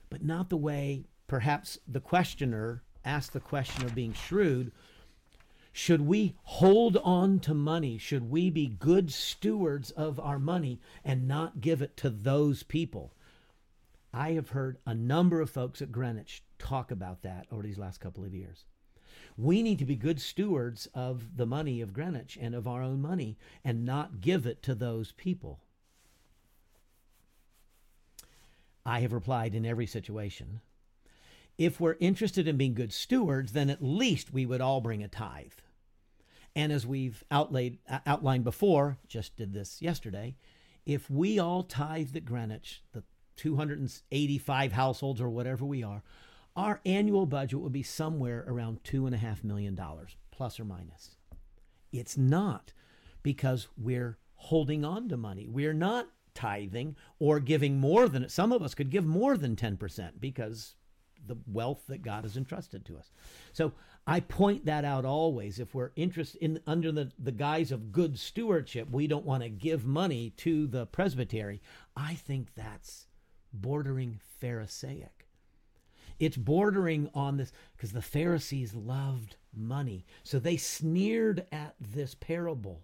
but 0.10 0.24
not 0.24 0.50
the 0.50 0.58
way 0.58 1.06
perhaps 1.28 1.80
the 1.88 2.00
questioner 2.02 2.84
asked 3.04 3.34
the 3.34 3.40
question 3.40 3.86
of 3.86 3.96
being 3.96 4.14
shrewd. 4.14 4.72
Should 5.72 6.02
we 6.02 6.36
hold 6.44 6.98
on 6.98 7.40
to 7.42 7.54
money? 7.54 7.98
Should 7.98 8.30
we 8.30 8.50
be 8.50 8.68
good 8.68 9.12
stewards 9.12 9.92
of 9.92 10.20
our 10.20 10.40
money 10.40 10.80
and 11.04 11.28
not 11.28 11.62
give 11.62 11.82
it 11.82 11.98
to 11.98 12.10
those 12.10 12.64
people? 12.64 13.14
I 14.14 14.32
have 14.32 14.50
heard 14.50 14.78
a 14.86 14.94
number 14.94 15.42
of 15.42 15.50
folks 15.50 15.82
at 15.82 15.92
Greenwich 15.92 16.44
talk 16.58 16.92
about 16.92 17.24
that 17.24 17.48
over 17.52 17.64
these 17.64 17.78
last 17.78 18.00
couple 18.00 18.24
of 18.24 18.34
years. 18.34 18.64
We 19.38 19.62
need 19.62 19.80
to 19.80 19.86
be 19.86 19.96
good 19.96 20.22
stewards 20.22 20.88
of 20.94 21.36
the 21.36 21.46
money 21.46 21.82
of 21.82 21.94
Greenwich 21.94 22.38
and 22.40 22.56
of 22.56 22.68
our 22.68 22.82
own 22.82 23.02
money 23.02 23.38
and 23.64 23.86
not 23.86 24.22
give 24.22 24.46
it 24.46 24.64
to 24.64 24.76
those 24.76 25.12
people. 25.12 25.60
I 28.86 29.02
have 29.02 29.14
replied 29.14 29.56
in 29.56 29.66
every 29.66 29.88
situation. 29.88 30.62
If 31.58 31.80
we're 31.80 31.98
interested 32.00 32.48
in 32.48 32.58
being 32.58 32.74
good 32.74 32.94
stewards, 32.94 33.52
then 33.54 33.70
at 33.70 33.84
least 33.84 34.34
we 34.34 34.46
would 34.46 34.62
all 34.62 34.82
bring 34.82 35.04
a 35.04 35.08
tithe. 35.08 35.54
And 36.56 36.72
as 36.72 36.86
we've 36.86 37.24
outlaid, 37.32 37.80
uh, 37.90 38.00
outlined 38.06 38.44
before, 38.44 38.98
just 39.08 39.36
did 39.36 39.54
this 39.54 39.82
yesterday, 39.82 40.36
if 40.86 41.10
we 41.10 41.40
all 41.40 41.64
tithe 41.64 42.16
at 42.16 42.26
Greenwich, 42.26 42.84
the 42.94 43.04
285 43.36 44.72
households 44.72 45.20
or 45.20 45.30
whatever 45.30 45.66
we 45.66 45.84
are, 45.84 46.04
our 46.56 46.82
annual 46.86 47.26
budget 47.26 47.60
would 47.60 47.74
be 47.74 47.84
somewhere 47.84 48.46
around 48.48 48.84
$2.5 48.84 49.44
million, 49.44 49.80
plus 50.32 50.60
or 50.60 50.66
minus. 50.66 51.16
It's 51.92 52.18
not 52.18 52.74
because 53.24 53.68
we're 53.78 54.18
holding 54.36 54.86
on 54.86 55.10
to 55.10 55.18
money. 55.18 55.48
We're 55.48 55.74
not 55.74 56.08
tithing 56.34 56.96
or 57.20 57.40
giving 57.40 57.80
more 57.80 58.08
than. 58.08 58.30
Some 58.30 58.52
of 58.52 58.62
us 58.62 58.76
could 58.76 58.90
give 58.90 59.06
more 59.06 59.38
than 59.38 59.56
10% 59.56 60.12
because 60.20 60.76
the 61.28 61.38
wealth 61.48 61.84
that 61.88 62.04
God 62.04 62.24
has 62.24 62.38
entrusted 62.38 62.86
to 62.86 62.98
us. 62.98 63.12
So 63.52 63.74
I 64.06 64.20
point 64.20 64.66
that 64.66 64.86
out 64.86 65.06
always. 65.06 65.60
If 65.60 65.74
we're 65.74 65.92
interested 65.96 66.42
in 66.42 66.60
under 66.68 66.92
the, 66.92 67.12
the 67.18 67.32
guise 67.32 67.72
of 67.72 67.92
good 67.92 68.20
stewardship, 68.20 68.90
we 68.92 69.08
don't 69.08 69.26
want 69.26 69.44
to 69.44 69.50
give 69.50 69.86
money 69.86 70.32
to 70.38 70.68
the 70.68 70.86
presbytery. 70.86 71.62
I 71.96 72.14
think 72.14 72.54
that's 72.56 73.08
bordering 73.52 74.20
Pharisaic. 74.40 75.15
It's 76.20 76.38
bordering 76.38 77.10
on 77.14 77.38
this 77.38 77.52
because 77.76 77.92
the 77.92 78.02
Pharisees 78.02 78.74
loved 78.74 79.36
money. 79.56 80.06
So 80.24 80.40
they 80.40 80.58
sneered 80.58 81.46
at 81.52 81.76
this 81.80 82.16
parable 82.16 82.84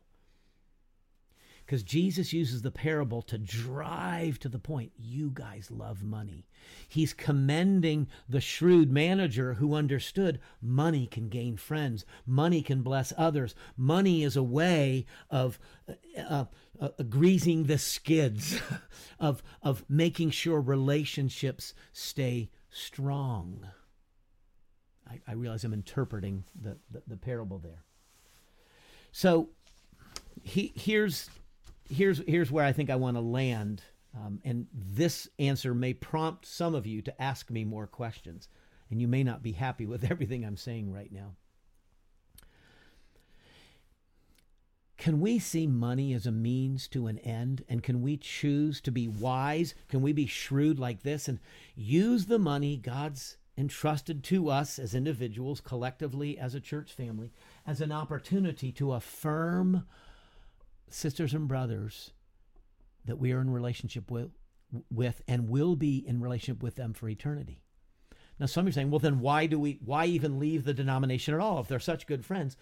because 1.72 1.84
Jesus 1.84 2.34
uses 2.34 2.64
the 2.64 2.70
parable 2.70 3.22
to 3.22 3.38
drive 3.38 4.40
to 4.40 4.50
the 4.50 4.60
point 4.60 4.92
you 4.98 5.32
guys 5.34 5.72
love 5.72 6.04
money. 6.04 6.46
He's 6.90 7.14
commending 7.14 8.08
the 8.28 8.42
shrewd 8.42 8.92
manager 8.92 9.54
who 9.54 9.74
understood 9.74 10.42
money 10.62 11.08
can 11.08 11.30
gain 11.30 11.56
friends, 11.56 12.06
money 12.26 12.62
can 12.62 12.82
bless 12.82 13.14
others, 13.18 13.56
money 13.78 14.24
is 14.24 14.36
a 14.36 14.44
way 14.44 15.06
of 15.30 15.60
uh, 15.88 15.94
uh, 16.20 16.46
uh, 16.82 16.90
greasing 17.08 17.64
the 17.64 17.78
skids, 17.78 18.60
of, 19.20 19.42
of 19.62 19.86
making 19.88 20.32
sure 20.32 20.60
relationships 20.60 21.74
stay 21.94 22.50
strong. 22.72 23.68
I, 25.10 25.20
I 25.28 25.34
realize 25.34 25.64
I'm 25.64 25.74
interpreting 25.74 26.44
the, 26.60 26.78
the, 26.90 27.04
the 27.08 27.18
parable 27.18 27.60
there. 27.60 27.84
So 29.12 29.50
he, 30.42 30.72
here's 30.76 31.30
here's 31.90 32.22
here's 32.28 32.52
where 32.52 32.66
I 32.66 32.72
think 32.72 32.90
I 32.90 32.96
want 32.96 33.18
to 33.18 33.22
land, 33.22 33.84
um, 34.16 34.40
and 34.46 34.68
this 34.74 35.28
answer 35.38 35.74
may 35.74 35.94
prompt 35.94 36.46
some 36.46 36.74
of 36.74 36.88
you 36.88 37.02
to 37.02 37.22
ask 37.22 37.50
me 37.52 37.66
more 37.66 37.88
questions, 37.88 38.48
and 38.90 39.02
you 39.02 39.08
may 39.08 39.24
not 39.24 39.44
be 39.44 39.52
happy 39.52 39.86
with 39.86 40.04
everything 40.12 40.46
I'm 40.46 40.58
saying 40.58 40.92
right 40.92 41.12
now. 41.12 41.36
Can 45.02 45.20
we 45.20 45.40
see 45.40 45.66
money 45.66 46.14
as 46.14 46.28
a 46.28 46.32
means 46.32 46.88
to 46.90 47.08
an 47.08 47.18
end? 47.18 47.64
And 47.68 47.82
can 47.82 48.04
we 48.04 48.18
choose 48.18 48.80
to 48.82 48.92
be 48.92 49.08
wise? 49.08 49.74
Can 49.90 50.04
we 50.04 50.14
be 50.14 50.28
shrewd 50.28 50.78
like 50.78 51.02
this 51.02 51.28
and 51.28 51.40
use 51.74 52.28
the 52.28 52.38
money 52.38 52.78
God's 52.78 53.38
entrusted 53.58 54.24
to 54.26 54.52
us 54.52 54.78
as 54.78 54.94
individuals, 54.94 55.60
collectively 55.60 56.38
as 56.38 56.54
a 56.54 56.60
church 56.60 56.94
family, 56.94 57.34
as 57.66 57.82
an 57.82 57.92
opportunity 57.92 58.72
to 58.74 58.94
affirm 58.94 59.88
sisters 60.88 61.34
and 61.34 61.48
brothers 61.48 62.12
that 63.04 63.18
we 63.18 63.32
are 63.32 63.42
in 63.42 63.50
relationship 63.50 64.12
with, 64.12 64.30
with 64.92 65.24
and 65.28 65.50
will 65.50 65.76
be 65.76 65.98
in 66.08 66.22
relationship 66.22 66.62
with 66.62 66.76
them 66.76 66.94
for 66.94 67.10
eternity. 67.10 67.64
Now, 68.40 68.46
some 68.46 68.68
are 68.68 68.72
saying, 68.72 68.92
well, 68.92 69.00
then 69.00 69.20
why 69.20 69.48
do 69.48 69.60
we, 69.60 69.80
why 69.84 70.06
even 70.06 70.38
leave 70.38 70.64
the 70.64 70.76
denomination 70.76 71.34
at 71.34 71.40
all 71.40 71.60
if 71.60 71.68
they're 71.68 71.80
such 71.80 72.06
good 72.06 72.24
friends? 72.24 72.56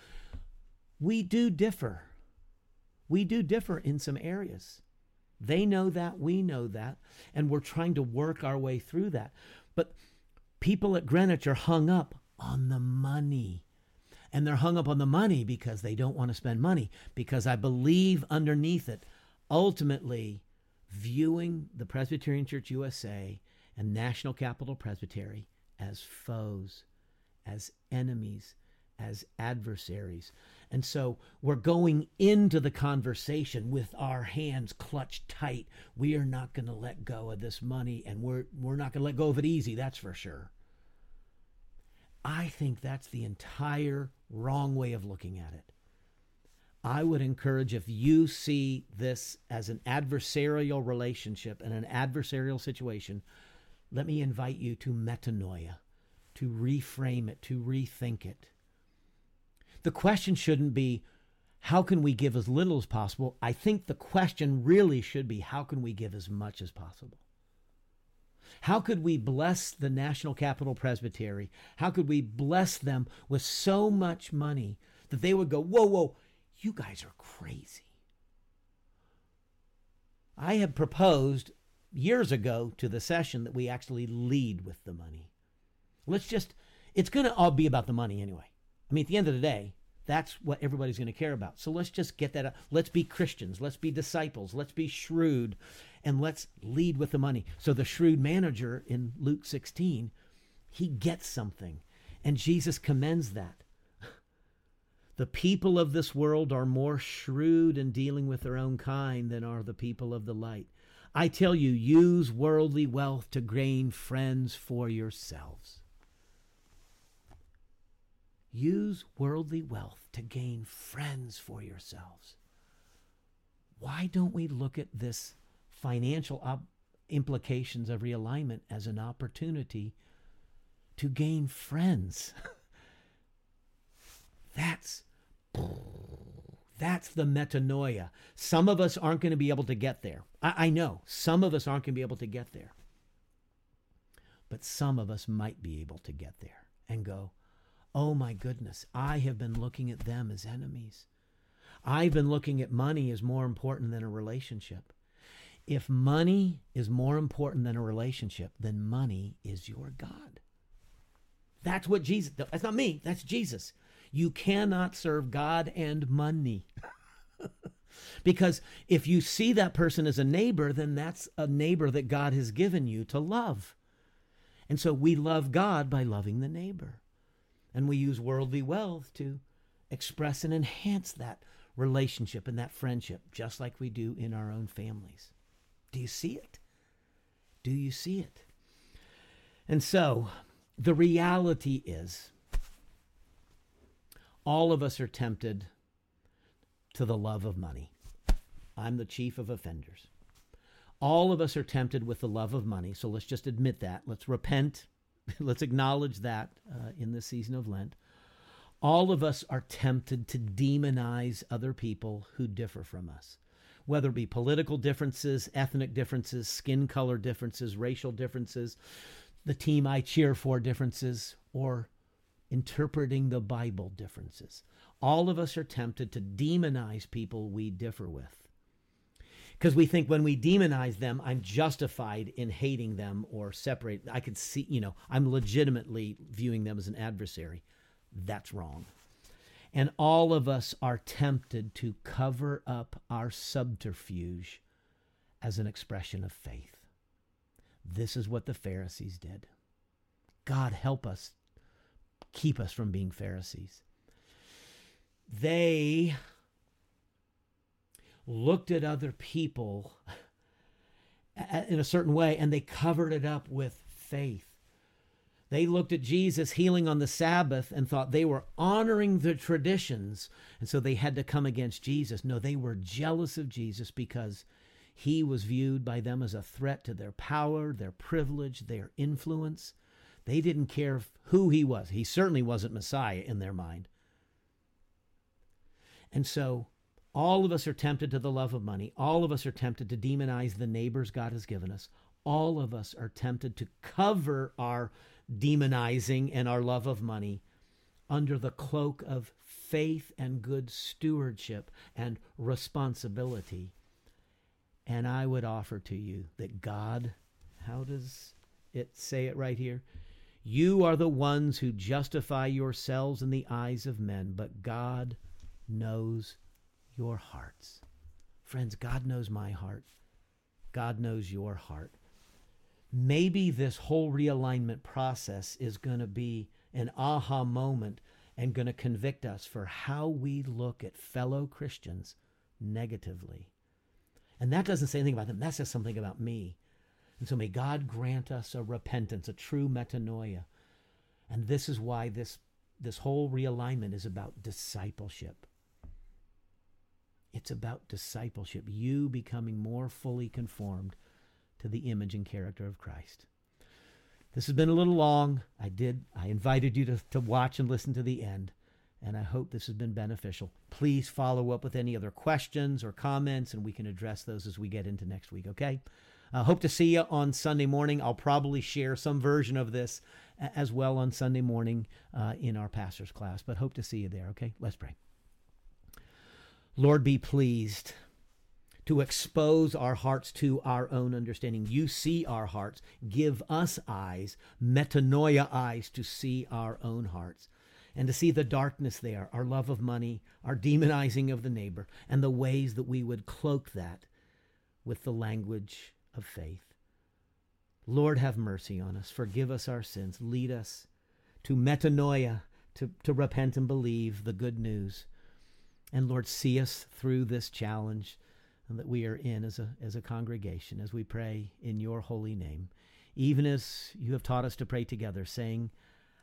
We 1.02 1.22
do 1.22 1.50
differ. 1.50 2.04
We 3.10 3.26
do 3.26 3.44
differ 3.44 3.80
in 3.80 4.00
some 4.00 4.18
areas. 4.22 4.82
They 5.42 5.66
know 5.66 5.90
that, 5.90 6.20
we 6.20 6.42
know 6.42 6.68
that, 6.68 6.98
and 7.34 7.50
we're 7.50 7.60
trying 7.60 7.96
to 7.96 8.04
work 8.04 8.44
our 8.44 8.58
way 8.58 8.80
through 8.80 9.10
that. 9.12 9.32
But 9.76 9.94
people 10.60 10.96
at 10.96 11.06
Greenwich 11.06 11.48
are 11.48 11.54
hung 11.56 11.90
up 11.90 12.16
on 12.38 12.70
the 12.70 12.80
money 12.80 13.64
and 14.32 14.46
they're 14.46 14.56
hung 14.56 14.78
up 14.78 14.88
on 14.88 14.98
the 14.98 15.06
money 15.06 15.44
because 15.44 15.82
they 15.82 15.96
don't 15.96 16.16
want 16.16 16.30
to 16.30 16.36
spend 16.36 16.62
money 16.62 16.92
because 17.16 17.48
I 17.48 17.56
believe 17.56 18.24
underneath 18.30 18.88
it 18.88 19.06
ultimately 19.50 20.44
viewing 20.92 21.70
the 21.76 21.86
Presbyterian 21.86 22.46
Church 22.46 22.70
USA 22.70 23.40
and 23.78 23.94
National 23.94 24.34
Capital 24.34 24.76
Presbytery 24.76 25.48
as 25.80 26.02
foes, 26.02 26.84
as 27.46 27.72
enemies, 27.92 28.56
as 29.00 29.26
adversaries. 29.38 30.32
And 30.72 30.86
so 30.86 31.18
we're 31.42 31.56
going 31.56 32.08
into 32.20 32.60
the 32.60 32.72
conversation 32.72 33.72
with 33.72 33.94
our 33.98 34.24
hands 34.24 34.74
clutched 34.74 35.28
tight. 35.30 35.68
We 35.96 36.16
are 36.16 36.26
not 36.26 36.54
going 36.54 36.68
to 36.68 36.74
let 36.74 37.06
go 37.06 37.32
of 37.32 37.40
this 37.40 37.62
money 37.62 38.04
and 38.06 38.22
we're 38.22 38.46
we're 38.60 38.76
not 38.76 38.94
going 38.94 39.02
to 39.02 39.06
let 39.06 39.16
go 39.16 39.30
of 39.30 39.40
it 39.40 39.46
easy, 39.46 39.76
that's 39.76 39.98
for 39.98 40.14
sure. 40.14 40.52
I 42.24 42.50
think 42.50 42.82
that's 42.82 43.08
the 43.08 43.24
entire 43.24 44.12
wrong 44.30 44.76
way 44.76 44.94
of 44.94 45.06
looking 45.06 45.40
at 45.40 45.54
it. 45.54 45.72
I 46.84 47.04
would 47.04 47.22
encourage 47.22 47.74
if 47.74 47.84
you 47.88 48.28
see 48.28 48.86
this 48.96 49.38
as 49.50 49.70
an 49.70 49.82
adversarial 49.86 50.86
relationship 50.86 51.62
and 51.64 51.74
an 51.74 51.86
adversarial 51.92 52.60
situation, 52.60 53.22
let 53.92 54.06
me 54.06 54.22
invite 54.22 54.58
you 54.58 54.76
to 54.78 54.94
metanoia, 54.94 55.76
to 56.36 56.50
reframe 56.50 57.28
it, 57.28 57.42
to 57.44 57.60
rethink 57.60 58.26
it. 58.26 58.46
The 59.84 59.92
question 59.92 60.36
shouldn't 60.36 60.74
be, 60.74 61.04
how 61.62 61.84
can 61.84 62.02
we 62.02 62.14
give 62.14 62.36
as 62.36 62.48
little 62.48 62.78
as 62.78 62.86
possible? 62.86 63.38
I 63.42 63.52
think 63.52 63.86
the 63.86 63.94
question 63.94 64.64
really 64.64 65.02
should 65.02 65.28
be, 65.28 65.40
how 65.40 65.64
can 65.64 65.82
we 65.82 65.94
give 65.94 66.16
as 66.16 66.30
much 66.30 66.62
as 66.62 66.72
possible? 66.72 67.18
How 68.62 68.80
could 68.80 69.04
we 69.04 69.18
bless 69.18 69.72
the 69.72 69.90
National 69.90 70.34
Capital 70.34 70.76
Presbytery? 70.76 71.50
How 71.78 71.92
could 71.92 72.08
we 72.08 72.22
bless 72.22 72.78
them 72.78 73.08
with 73.28 73.42
so 73.42 73.90
much 73.90 74.34
money 74.34 74.78
that 75.10 75.22
they 75.22 75.34
would 75.34 75.50
go, 75.50 75.62
whoa, 75.62 75.86
whoa, 75.86 76.16
you 76.58 76.74
guys 76.74 77.04
are 77.04 77.14
crazy? 77.18 77.84
I 80.38 80.56
had 80.56 80.76
proposed 80.76 81.52
years 81.92 82.32
ago 82.32 82.74
to 82.78 82.90
the 82.90 83.00
session 83.00 83.44
that 83.44 83.54
we 83.54 83.68
actually 83.68 84.08
lead 84.08 84.66
with 84.66 84.84
the 84.84 84.94
money. 84.94 85.32
Let's 86.08 86.28
just, 86.28 86.54
it's 86.96 87.10
going 87.10 87.26
to 87.26 87.34
all 87.34 87.52
be 87.52 87.68
about 87.68 87.88
the 87.88 87.94
money 87.94 88.22
anyway. 88.22 88.49
I 88.90 88.94
mean, 88.94 89.04
at 89.04 89.08
the 89.08 89.18
end 89.18 89.28
of 89.28 89.34
the 89.34 89.40
day, 89.40 89.74
that's 90.06 90.34
what 90.42 90.58
everybody's 90.64 90.98
going 90.98 91.06
to 91.06 91.14
care 91.14 91.34
about. 91.34 91.60
So 91.60 91.70
let's 91.70 91.92
just 91.92 92.18
get 92.18 92.34
that 92.34 92.48
up. 92.48 92.56
Let's 92.72 92.90
be 92.90 93.04
Christians. 93.04 93.62
Let's 93.62 93.78
be 93.78 93.92
disciples. 93.92 94.56
Let's 94.56 94.72
be 94.72 94.88
shrewd 94.88 95.56
and 96.04 96.20
let's 96.20 96.48
lead 96.64 96.98
with 96.98 97.12
the 97.12 97.20
money. 97.20 97.46
So 97.60 97.74
the 97.74 97.86
shrewd 97.86 98.20
manager 98.20 98.84
in 98.88 99.14
Luke 99.20 99.46
16, 99.46 100.10
he 100.72 100.88
gets 100.88 101.28
something, 101.28 101.82
and 102.24 102.38
Jesus 102.38 102.80
commends 102.80 103.34
that. 103.34 103.64
The 105.18 105.26
people 105.26 105.78
of 105.78 105.92
this 105.92 106.16
world 106.16 106.54
are 106.54 106.66
more 106.66 106.98
shrewd 106.98 107.78
in 107.78 107.92
dealing 107.92 108.26
with 108.26 108.40
their 108.40 108.56
own 108.56 108.78
kind 108.78 109.30
than 109.30 109.44
are 109.44 109.64
the 109.64 109.74
people 109.74 110.14
of 110.14 110.26
the 110.26 110.34
light. 110.34 110.68
I 111.14 111.28
tell 111.28 111.54
you, 111.54 111.72
use 111.72 112.32
worldly 112.32 112.88
wealth 112.88 113.30
to 113.32 113.42
gain 113.42 113.92
friends 113.92 114.56
for 114.56 114.88
yourselves. 114.88 115.79
Use 118.60 119.06
worldly 119.18 119.64
wealth 119.64 120.10
to 120.12 120.22
gain 120.22 120.66
friends 120.66 121.38
for 121.38 121.64
yourselves. 121.64 122.36
Why 123.80 124.10
don't 124.12 124.34
we 124.34 124.50
look 124.50 124.78
at 124.78 124.90
this 124.94 125.36
financial 125.70 126.42
op- 126.44 126.66
implications 127.08 127.90
of 127.90 128.02
realignment 128.02 128.60
as 128.70 128.86
an 128.86 129.00
opportunity 129.00 129.94
to 130.98 131.08
gain 131.08 131.48
friends? 131.48 132.34
That's 134.56 135.04
that's 136.78 137.10
the 137.10 137.24
metanoia. 137.24 138.10
Some 138.36 138.68
of 138.68 138.82
us 138.82 138.98
aren't 138.98 139.22
going 139.22 139.32
to 139.32 139.38
be 139.38 139.50
able 139.50 139.64
to 139.66 139.76
get 139.76 140.02
there. 140.02 140.24
I, 140.42 140.66
I 140.66 140.70
know 140.70 141.02
some 141.06 141.44
of 141.44 141.54
us 141.54 141.68
aren't 141.68 141.84
going 141.84 141.94
to 141.94 141.98
be 141.98 142.02
able 142.02 142.18
to 142.18 142.26
get 142.26 142.52
there. 142.52 142.74
But 144.50 144.64
some 144.64 144.98
of 144.98 145.10
us 145.10 145.28
might 145.28 145.62
be 145.62 145.82
able 145.82 146.00
to 146.00 146.12
get 146.12 146.40
there 146.40 146.64
and 146.88 147.06
go, 147.06 147.32
oh 147.94 148.14
my 148.14 148.34
goodness, 148.34 148.86
I 148.94 149.20
have 149.20 149.38
been 149.38 149.60
looking 149.60 149.90
at 149.90 150.00
them 150.00 150.32
as 150.32 150.46
enemies. 150.46 151.08
I've 151.84 152.14
been 152.14 152.30
looking 152.30 152.62
at 152.62 152.72
money 152.72 153.10
as 153.12 153.24
more 153.24 153.46
important 153.46 153.92
than 153.92 154.04
a 154.04 154.10
relationship. 154.10 154.94
If 155.66 155.88
money 155.88 156.62
is 156.74 156.90
more 156.90 157.18
important 157.18 157.64
than 157.64 157.76
a 157.76 157.82
relationship, 157.82 158.52
then 158.60 158.82
money 158.82 159.38
is 159.44 159.70
your 159.70 159.94
God. 159.98 160.40
That's 161.64 161.88
what 161.88 162.04
Jesus, 162.04 162.34
that's 162.36 162.64
not 162.64 162.74
me, 162.74 163.02
that's 163.04 163.24
Jesus. 163.24 163.74
You 164.12 164.32
cannot 164.32 164.96
serve 164.96 165.30
God 165.30 165.72
and 165.76 166.10
money. 166.10 166.66
because 168.24 168.62
if 168.88 169.08
you 169.08 169.22
see 169.22 169.54
that 169.54 169.74
person 169.74 170.08
as 170.08 170.18
a 170.18 170.24
neighbor, 170.24 170.74
then 170.74 170.96
that's 170.96 171.30
a 171.38 171.48
neighbor 171.48 171.92
that 171.92 172.08
God 172.08 172.34
has 172.34 172.52
given 172.52 172.88
you 172.88 173.04
to 173.06 173.20
love. 173.20 173.76
And 174.68 174.80
so 174.80 174.94
we 174.94 175.16
love 175.16 175.52
God 175.52 175.90
by 175.90 176.04
loving 176.04 176.40
the 176.40 176.50
neighbor. 176.50 177.02
And 177.74 177.88
we 177.88 177.98
use 177.98 178.20
worldly 178.20 178.62
wealth 178.62 179.14
to 179.16 179.40
express 179.92 180.44
and 180.44 180.54
enhance 180.54 181.12
that 181.14 181.44
relationship 181.76 182.48
and 182.48 182.58
that 182.60 182.72
friendship, 182.72 183.22
just 183.32 183.60
like 183.60 183.80
we 183.80 183.90
do 183.90 184.16
in 184.18 184.34
our 184.34 184.52
own 184.52 184.68
families. 184.68 185.32
Do 185.92 186.00
you 186.00 186.08
see 186.08 186.34
it? 186.34 186.60
Do 187.64 187.72
you 187.72 187.92
see 187.92 188.20
it? 188.20 188.42
And 189.68 189.84
so 189.84 190.30
the 190.78 190.94
reality 190.94 191.82
is 191.86 192.30
all 194.46 194.72
of 194.72 194.82
us 194.82 195.00
are 195.00 195.08
tempted 195.08 195.66
to 196.94 197.06
the 197.06 197.18
love 197.18 197.46
of 197.46 197.58
money. 197.58 197.92
I'm 198.76 198.98
the 198.98 199.06
chief 199.06 199.38
of 199.38 199.50
offenders. 199.50 200.08
All 201.00 201.32
of 201.32 201.40
us 201.40 201.56
are 201.56 201.64
tempted 201.64 202.06
with 202.06 202.20
the 202.20 202.28
love 202.28 202.54
of 202.54 202.66
money. 202.66 202.94
So 202.94 203.08
let's 203.08 203.26
just 203.26 203.48
admit 203.48 203.80
that. 203.80 204.04
Let's 204.06 204.28
repent. 204.28 204.88
let's 205.40 205.62
acknowledge 205.62 206.20
that 206.20 206.50
uh, 206.72 206.92
in 207.00 207.12
the 207.12 207.22
season 207.22 207.56
of 207.56 207.68
Lent. 207.68 207.96
All 208.82 209.12
of 209.12 209.24
us 209.24 209.44
are 209.50 209.66
tempted 209.68 210.28
to 210.30 210.40
demonize 210.40 211.44
other 211.52 211.74
people 211.74 212.28
who 212.36 212.48
differ 212.48 212.84
from 212.84 213.10
us, 213.10 213.38
whether 213.86 214.10
it 214.10 214.16
be 214.16 214.26
political 214.26 214.78
differences, 214.78 215.50
ethnic 215.54 215.94
differences, 215.94 216.48
skin 216.48 216.88
color 216.88 217.18
differences, 217.18 217.76
racial 217.76 218.14
differences, 218.14 218.78
the 219.46 219.54
team 219.54 219.86
I 219.86 220.00
cheer 220.00 220.34
for 220.34 220.62
differences, 220.62 221.36
or 221.52 221.90
interpreting 222.50 223.30
the 223.30 223.42
Bible 223.42 223.92
differences. 223.96 224.64
All 225.02 225.30
of 225.30 225.40
us 225.40 225.58
are 225.58 225.64
tempted 225.64 226.12
to 226.14 226.22
demonize 226.22 227.10
people 227.10 227.50
we 227.50 227.70
differ 227.70 228.10
with. 228.10 228.39
Because 229.60 229.76
we 229.76 229.86
think 229.86 230.08
when 230.08 230.24
we 230.24 230.38
demonize 230.38 231.00
them, 231.00 231.22
I'm 231.24 231.42
justified 231.42 232.32
in 232.38 232.50
hating 232.50 232.96
them 232.96 233.26
or 233.30 233.52
separate. 233.52 234.04
I 234.10 234.22
could 234.22 234.38
see, 234.38 234.66
you 234.70 234.80
know, 234.80 234.96
I'm 235.10 235.30
legitimately 235.30 236.16
viewing 236.32 236.64
them 236.64 236.78
as 236.78 236.88
an 236.88 236.96
adversary. 236.96 237.64
That's 238.26 238.54
wrong. 238.54 238.86
And 239.74 239.92
all 239.98 240.34
of 240.34 240.48
us 240.48 240.74
are 240.82 240.98
tempted 240.98 241.76
to 241.76 241.96
cover 242.06 242.64
up 242.66 243.02
our 243.10 243.30
subterfuge 243.30 244.62
as 245.42 245.60
an 245.60 245.68
expression 245.68 246.24
of 246.24 246.32
faith. 246.32 246.78
This 247.84 248.16
is 248.16 248.30
what 248.30 248.46
the 248.46 248.54
Pharisees 248.54 249.18
did. 249.18 249.46
God 250.46 250.72
help 250.72 251.06
us 251.06 251.34
keep 252.32 252.62
us 252.62 252.72
from 252.72 252.92
being 252.92 253.12
Pharisees. 253.12 253.82
They 255.32 256.16
looked 258.30 258.70
at 258.70 258.84
other 258.84 259.12
people 259.12 259.92
in 261.68 261.80
a 261.80 261.84
certain 261.84 262.14
way 262.14 262.38
and 262.38 262.54
they 262.54 262.60
covered 262.60 263.12
it 263.12 263.26
up 263.26 263.50
with 263.50 263.82
faith. 263.88 264.46
They 265.50 265.66
looked 265.66 265.92
at 265.92 266.02
Jesus 266.02 266.52
healing 266.52 266.88
on 266.88 267.00
the 267.00 267.08
Sabbath 267.08 267.72
and 267.76 267.90
thought 267.90 268.12
they 268.12 268.26
were 268.26 268.46
honoring 268.56 269.20
the 269.20 269.34
traditions, 269.34 270.30
and 270.60 270.70
so 270.70 270.80
they 270.80 270.94
had 270.94 271.16
to 271.16 271.24
come 271.24 271.48
against 271.48 271.82
Jesus. 271.82 272.24
No, 272.24 272.38
they 272.38 272.56
were 272.56 272.76
jealous 272.76 273.36
of 273.36 273.50
Jesus 273.50 273.90
because 273.90 274.46
he 274.94 275.24
was 275.24 275.46
viewed 275.46 275.84
by 275.84 276.02
them 276.02 276.22
as 276.22 276.36
a 276.36 276.44
threat 276.44 276.84
to 276.84 276.94
their 276.94 277.14
power, 277.14 277.74
their 277.74 277.92
privilege, 277.92 278.68
their 278.68 278.92
influence. 278.96 279.74
They 280.26 280.40
didn't 280.40 280.68
care 280.68 281.02
who 281.24 281.50
he 281.50 281.64
was. 281.64 281.90
He 281.90 282.04
certainly 282.04 282.44
wasn't 282.44 282.76
Messiah 282.76 283.24
in 283.26 283.40
their 283.40 283.54
mind. 283.54 283.88
And 286.12 286.28
so 286.28 286.68
all 287.14 287.44
of 287.46 287.52
us 287.52 287.68
are 287.68 287.74
tempted 287.74 288.12
to 288.12 288.20
the 288.20 288.32
love 288.32 288.54
of 288.54 288.64
money. 288.64 288.94
All 288.96 289.24
of 289.24 289.32
us 289.32 289.46
are 289.46 289.52
tempted 289.52 289.90
to 289.90 289.98
demonize 289.98 290.58
the 290.58 290.68
neighbors 290.68 291.12
God 291.12 291.32
has 291.34 291.46
given 291.46 291.72
us. 291.72 291.90
All 292.24 292.60
of 292.60 292.74
us 292.74 292.94
are 292.94 293.10
tempted 293.10 293.56
to 293.58 293.68
cover 293.82 294.54
our 294.60 294.92
demonizing 295.38 296.32
and 296.34 296.48
our 296.48 296.62
love 296.62 296.86
of 296.86 297.02
money 297.02 297.42
under 298.10 298.38
the 298.38 298.52
cloak 298.52 299.04
of 299.08 299.32
faith 299.44 300.12
and 300.18 300.42
good 300.42 300.70
stewardship 300.70 301.72
and 301.96 302.20
responsibility. 302.38 303.72
And 304.86 305.08
I 305.08 305.26
would 305.26 305.46
offer 305.46 305.80
to 305.80 305.96
you 305.96 306.26
that 306.38 306.62
God, 306.62 307.14
how 307.68 307.84
does 307.84 308.34
it 308.74 308.98
say 308.98 309.28
it 309.28 309.38
right 309.38 309.58
here? 309.58 309.84
You 310.44 310.84
are 310.84 310.96
the 310.96 311.10
ones 311.10 311.60
who 311.60 311.72
justify 311.72 312.48
yourselves 312.48 313.22
in 313.22 313.30
the 313.30 313.46
eyes 313.50 313.86
of 313.86 314.00
men, 314.00 314.34
but 314.36 314.64
God 314.64 315.16
knows 315.68 316.38
your 317.00 317.16
hearts. 317.16 317.80
Friends, 318.44 318.76
God 318.76 319.06
knows 319.06 319.30
my 319.30 319.52
heart. 319.52 319.86
God 320.74 321.00
knows 321.00 321.32
your 321.32 321.56
heart. 321.56 321.94
Maybe 322.92 323.52
this 323.52 323.78
whole 323.78 324.12
realignment 324.12 324.84
process 324.84 325.56
is 325.62 325.78
going 325.78 326.00
to 326.00 326.08
be 326.08 326.50
an 326.74 326.92
aha 326.98 327.46
moment 327.46 328.02
and 328.38 328.54
going 328.54 328.66
to 328.66 328.74
convict 328.74 329.26
us 329.26 329.46
for 329.46 329.64
how 329.64 330.10
we 330.10 330.44
look 330.44 330.84
at 330.84 330.98
fellow 330.98 331.48
Christians 331.48 332.16
negatively. 332.60 333.48
And 334.38 334.52
that 334.52 334.66
doesn't 334.66 334.88
say 334.88 335.00
anything 335.00 335.14
about 335.14 335.28
them, 335.28 335.40
that 335.40 335.54
says 335.54 335.70
something 335.70 335.98
about 335.98 336.20
me. 336.20 336.58
And 337.20 337.30
so 337.30 337.38
may 337.38 337.48
God 337.48 337.88
grant 337.88 338.30
us 338.30 338.56
a 338.56 338.62
repentance, 338.62 339.30
a 339.30 339.34
true 339.34 339.70
metanoia. 339.70 340.44
And 341.30 341.48
this 341.48 341.70
is 341.70 341.80
why 341.80 342.10
this, 342.10 342.40
this 342.80 342.98
whole 342.98 343.30
realignment 343.30 343.94
is 343.94 344.06
about 344.06 344.44
discipleship. 344.44 345.46
It's 347.34 347.52
about 347.52 347.88
discipleship, 347.88 348.66
you 348.68 349.10
becoming 349.10 349.60
more 349.60 349.90
fully 349.90 350.30
conformed 350.30 350.96
to 351.60 351.68
the 351.68 351.90
image 351.90 352.16
and 352.16 352.26
character 352.26 352.66
of 352.66 352.78
Christ. 352.78 353.26
This 354.34 354.46
has 354.48 354.56
been 354.56 354.70
a 354.70 354.74
little 354.74 354.96
long. 354.96 355.42
I 355.62 355.70
did 355.70 356.06
I 356.16 356.28
invited 356.28 356.78
you 356.78 356.86
to, 356.86 357.00
to 357.12 357.20
watch 357.20 357.60
and 357.60 357.70
listen 357.70 357.94
to 357.96 358.04
the 358.04 358.24
end, 358.24 358.52
and 359.06 359.18
I 359.18 359.24
hope 359.24 359.52
this 359.52 359.66
has 359.68 359.76
been 359.76 359.94
beneficial. 359.94 360.52
Please 360.70 361.10
follow 361.10 361.52
up 361.52 361.64
with 361.64 361.76
any 361.76 361.96
other 361.96 362.12
questions 362.12 362.84
or 362.84 362.92
comments, 362.92 363.54
and 363.54 363.64
we 363.64 363.72
can 363.72 363.86
address 363.86 364.24
those 364.24 364.46
as 364.46 364.60
we 364.60 364.68
get 364.68 364.88
into 364.88 365.06
next 365.06 365.32
week, 365.32 365.48
okay? 365.48 365.82
Uh, 366.32 366.44
hope 366.44 366.62
to 366.62 366.70
see 366.70 366.94
you 366.94 367.06
on 367.10 367.34
Sunday 367.34 367.66
morning. 367.66 368.02
I'll 368.02 368.14
probably 368.14 368.62
share 368.62 368.96
some 368.96 369.20
version 369.20 369.58
of 369.58 369.72
this 369.72 370.02
as 370.56 370.72
well 370.72 370.98
on 370.98 371.12
Sunday 371.12 371.42
morning 371.42 371.88
uh, 372.16 372.34
in 372.40 372.56
our 372.56 372.70
pastor's 372.70 373.12
class, 373.12 373.42
but 373.42 373.58
hope 373.58 373.74
to 373.74 373.84
see 373.84 374.00
you 374.00 374.10
there. 374.10 374.28
Okay, 374.30 374.54
let's 374.60 374.76
pray. 374.76 374.96
Lord, 376.80 377.04
be 377.04 377.18
pleased 377.18 377.92
to 378.86 379.02
expose 379.02 379.76
our 379.76 379.96
hearts 379.96 380.32
to 380.32 380.62
our 380.64 380.90
own 380.94 381.14
understanding. 381.14 381.68
You 381.68 381.90
see 381.90 382.26
our 382.26 382.46
hearts. 382.46 382.82
Give 383.10 383.44
us 383.50 383.80
eyes, 383.86 384.38
metanoia 384.64 385.50
eyes, 385.52 385.90
to 385.90 386.04
see 386.04 386.48
our 386.50 386.80
own 386.82 387.04
hearts 387.04 387.50
and 387.98 388.08
to 388.08 388.14
see 388.14 388.32
the 388.32 388.46
darkness 388.46 388.98
there, 388.98 389.28
our 389.34 389.44
love 389.44 389.70
of 389.70 389.82
money, 389.82 390.22
our 390.42 390.56
demonizing 390.56 391.34
of 391.34 391.44
the 391.44 391.50
neighbor, 391.50 391.86
and 392.08 392.24
the 392.24 392.30
ways 392.30 392.76
that 392.76 392.88
we 392.88 393.04
would 393.04 393.26
cloak 393.26 393.74
that 393.74 394.06
with 394.86 395.04
the 395.04 395.12
language 395.12 395.94
of 396.16 396.24
faith. 396.24 396.74
Lord, 397.86 398.20
have 398.20 398.38
mercy 398.38 398.80
on 398.80 398.96
us. 398.96 399.12
Forgive 399.12 399.52
us 399.52 399.68
our 399.68 399.84
sins. 399.84 400.20
Lead 400.22 400.50
us 400.50 400.88
to 401.44 401.58
metanoia, 401.58 402.44
to, 402.76 402.92
to 403.04 403.12
repent 403.12 403.58
and 403.58 403.68
believe 403.68 404.24
the 404.24 404.32
good 404.32 404.58
news. 404.58 405.04
And 405.92 406.08
Lord, 406.08 406.28
see 406.28 406.60
us 406.60 406.86
through 406.92 407.26
this 407.26 407.50
challenge 407.50 408.18
that 408.70 408.88
we 408.88 409.06
are 409.06 409.16
in 409.16 409.44
as 409.44 409.58
a, 409.58 409.70
as 409.82 409.96
a 409.96 410.02
congregation 410.02 410.80
as 410.80 410.94
we 410.94 411.04
pray 411.04 411.52
in 411.62 411.80
your 411.80 412.02
holy 412.02 412.36
name, 412.36 412.70
even 413.16 413.46
as 413.46 413.92
you 414.00 414.14
have 414.14 414.22
taught 414.22 414.46
us 414.46 414.56
to 414.58 414.66
pray 414.66 414.84
together, 414.84 415.26
saying, 415.26 415.72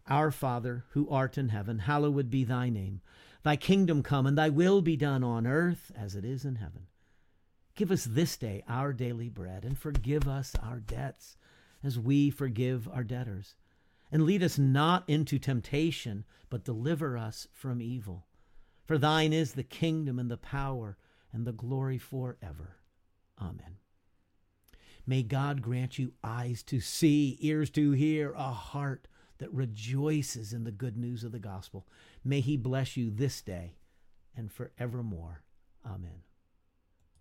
Our 0.06 0.30
Father, 0.30 0.84
who 0.90 1.08
art 1.10 1.36
in 1.36 1.48
heaven, 1.48 1.80
hallowed 1.80 2.30
be 2.30 2.44
thy 2.44 2.68
name. 2.68 3.00
Thy 3.42 3.56
kingdom 3.56 4.02
come, 4.02 4.26
and 4.26 4.38
thy 4.38 4.48
will 4.48 4.80
be 4.80 4.96
done 4.96 5.24
on 5.24 5.46
earth 5.46 5.90
as 5.96 6.14
it 6.14 6.24
is 6.24 6.44
in 6.44 6.56
heaven. 6.56 6.86
Give 7.74 7.90
us 7.90 8.04
this 8.04 8.36
day 8.36 8.62
our 8.68 8.92
daily 8.92 9.28
bread, 9.28 9.64
and 9.64 9.78
forgive 9.78 10.28
us 10.28 10.52
our 10.62 10.78
debts 10.78 11.36
as 11.82 11.98
we 11.98 12.30
forgive 12.30 12.88
our 12.88 13.04
debtors. 13.04 13.54
And 14.10 14.24
lead 14.24 14.42
us 14.42 14.56
not 14.56 15.04
into 15.08 15.38
temptation, 15.38 16.24
but 16.48 16.64
deliver 16.64 17.18
us 17.18 17.48
from 17.52 17.82
evil. 17.82 18.26
For 18.86 18.98
thine 18.98 19.32
is 19.32 19.52
the 19.52 19.64
kingdom 19.64 20.18
and 20.18 20.30
the 20.30 20.36
power 20.36 20.96
and 21.32 21.44
the 21.44 21.52
glory 21.52 21.98
forever. 21.98 22.76
Amen. 23.40 23.78
May 25.06 25.22
God 25.22 25.62
grant 25.62 25.98
you 25.98 26.12
eyes 26.24 26.62
to 26.64 26.80
see, 26.80 27.36
ears 27.40 27.70
to 27.70 27.92
hear, 27.92 28.32
a 28.32 28.50
heart 28.50 29.08
that 29.38 29.52
rejoices 29.52 30.52
in 30.52 30.64
the 30.64 30.72
good 30.72 30.96
news 30.96 31.24
of 31.24 31.32
the 31.32 31.38
gospel. 31.38 31.86
May 32.24 32.40
He 32.40 32.56
bless 32.56 32.96
you 32.96 33.10
this 33.10 33.42
day 33.42 33.76
and 34.36 34.50
forevermore. 34.50 35.42
Amen. 35.84 36.25